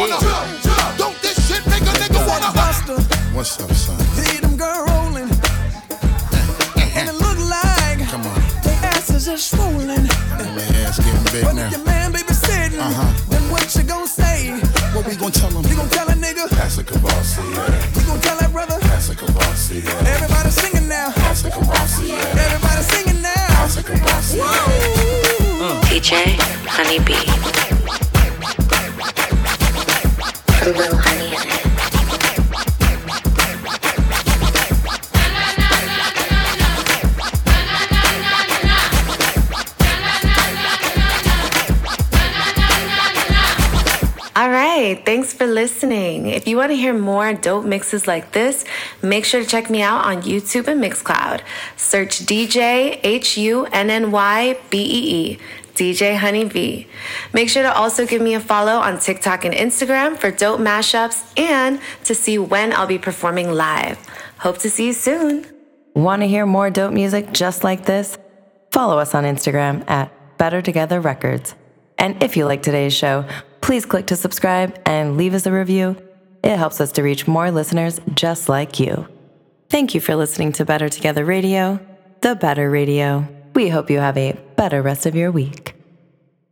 wanna 0.10 0.20
jump, 0.22 0.62
jump. 0.64 0.98
Don't 0.98 1.22
this 1.22 1.38
shit 1.48 1.66
make 1.68 1.82
a 1.84 1.94
nigga 2.02 2.20
wanna 2.28 2.52
What's 3.34 3.60
up, 3.60 3.72
son? 3.72 3.98
See 4.16 4.38
them 4.40 4.56
girl 4.58 4.86
rolling, 4.88 5.30
and 6.98 7.10
it 7.10 7.16
look 7.16 7.40
like 7.50 8.00
Come 8.12 8.26
on. 8.28 8.42
they 8.64 8.76
asses 8.94 9.28
are 9.30 9.38
swollen. 9.38 10.04
My 10.56 10.64
ass 10.86 11.00
getting 11.00 11.24
big 11.32 11.44
But 11.46 11.54
now. 11.56 11.68
if 11.68 11.72
your 11.72 11.86
man 11.86 12.12
baby 12.12 12.34
sitting, 12.34 12.80
Uh-huh. 12.80 13.08
then 13.30 13.42
what 13.50 13.64
you 13.76 13.84
gonna 13.84 14.08
say? 14.08 14.52
What 14.94 15.08
we 15.08 15.16
gonna 15.16 15.32
tell 15.32 15.50
him? 15.50 15.64
You 15.70 15.76
gonna 15.76 15.90
tell 15.90 16.08
a 16.10 16.14
nigga? 16.14 16.50
That's 16.50 16.78
a 16.78 16.84
Kavasi, 16.84 17.42
yeah. 17.56 18.00
You 18.00 18.06
gonna 18.06 18.22
tell 18.22 18.38
that 18.38 18.52
brother? 18.52 18.78
That's 18.82 19.10
a 19.10 19.16
Kavasi, 19.16 19.84
yeah. 19.84 20.14
Everybody 20.16 20.50
singing 20.52 20.88
now. 20.88 21.10
That's 21.16 21.44
a 21.46 21.50
Kavasi, 21.50 22.08
yeah. 22.10 22.44
Everybody 22.46 22.84
singing 22.94 23.22
now. 23.22 23.48
That's 23.50 23.78
a 23.78 23.84
Kavasi, 23.84 24.38
yeah. 24.38 25.82
DJ 25.90 26.36
Hunnybee. 26.68 27.73
Thanks 45.06 45.34
for 45.34 45.46
listening. 45.46 46.28
If 46.28 46.48
you 46.48 46.58
want 46.58 46.72
to 46.72 46.76
hear 46.76 46.94
more 46.94 47.34
dope 47.34 47.66
mixes 47.66 48.08
like 48.08 48.32
this, 48.32 48.66
make 49.02 49.26
sure 49.26 49.42
to 49.42 49.48
check 49.48 49.70
me 49.70 49.82
out 49.82 50.06
on 50.06 50.22
YouTube 50.22 50.68
and 50.68 50.82
Mixcloud. 50.82 51.42
Search 51.76 52.20
DJ 52.20 53.00
H 53.04 53.38
U 53.38 53.66
N 53.68 53.90
N 53.90 54.12
Y 54.12 54.58
B 54.70 54.78
E 54.80 55.16
E, 55.16 55.40
DJ 55.76 56.18
Hunnybee. 56.18 56.88
Make 57.34 57.50
sure 57.50 57.64
to 57.64 57.76
also 57.76 58.06
give 58.06 58.22
me 58.22 58.36
a 58.36 58.40
follow 58.40 58.74
on 58.74 59.00
TikTok 59.00 59.46
and 59.46 59.54
Instagram 59.54 60.18
for 60.18 60.32
dope 60.32 60.60
mashups 60.60 61.38
and 61.40 61.80
to 62.04 62.14
see 62.14 62.38
when 62.38 62.74
I'll 62.74 62.88
be 62.88 63.00
performing 63.00 63.52
live. 63.52 63.98
Hope 64.38 64.58
to 64.60 64.70
see 64.70 64.88
you 64.88 64.94
soon. 64.94 65.46
Want 65.96 66.22
to 66.22 66.28
hear 66.28 66.46
more 66.46 66.70
dope 66.70 66.94
music 66.94 67.32
just 67.34 67.64
like 67.64 67.86
this? 67.86 68.18
Follow 68.72 68.98
us 69.00 69.14
on 69.14 69.24
Instagram 69.24 69.88
at 69.90 70.12
Better 70.38 70.62
Together 70.62 71.00
Records. 71.00 71.56
And 71.98 72.22
if 72.22 72.36
you 72.36 72.46
like 72.46 72.64
today's 72.64 72.94
show, 72.94 73.26
please 73.62 73.86
click 73.86 74.08
to 74.08 74.16
subscribe 74.16 74.80
and 74.86 75.18
leave 75.18 75.34
us 75.34 75.46
a 75.46 75.52
review. 75.52 75.96
It 76.44 76.58
helps 76.58 76.82
us 76.82 76.92
to 76.94 77.04
reach 77.04 77.28
more 77.28 77.52
listeners 77.52 78.02
just 78.14 78.50
like 78.50 78.80
you. 78.80 79.08
Thank 79.70 79.96
you 79.96 80.02
for 80.02 80.16
listening 80.16 80.52
to 80.54 80.66
Better 80.66 80.90
Together 80.90 81.24
Radio, 81.24 81.80
the 82.22 82.36
Better 82.36 82.70
Radio. 82.70 83.28
We 83.56 83.70
hope 83.70 83.90
you 83.90 84.00
have 84.00 84.18
a 84.18 84.34
better 84.64 84.82
rest 84.82 85.06
of 85.06 85.14
your 85.14 85.30
week. 85.30 85.73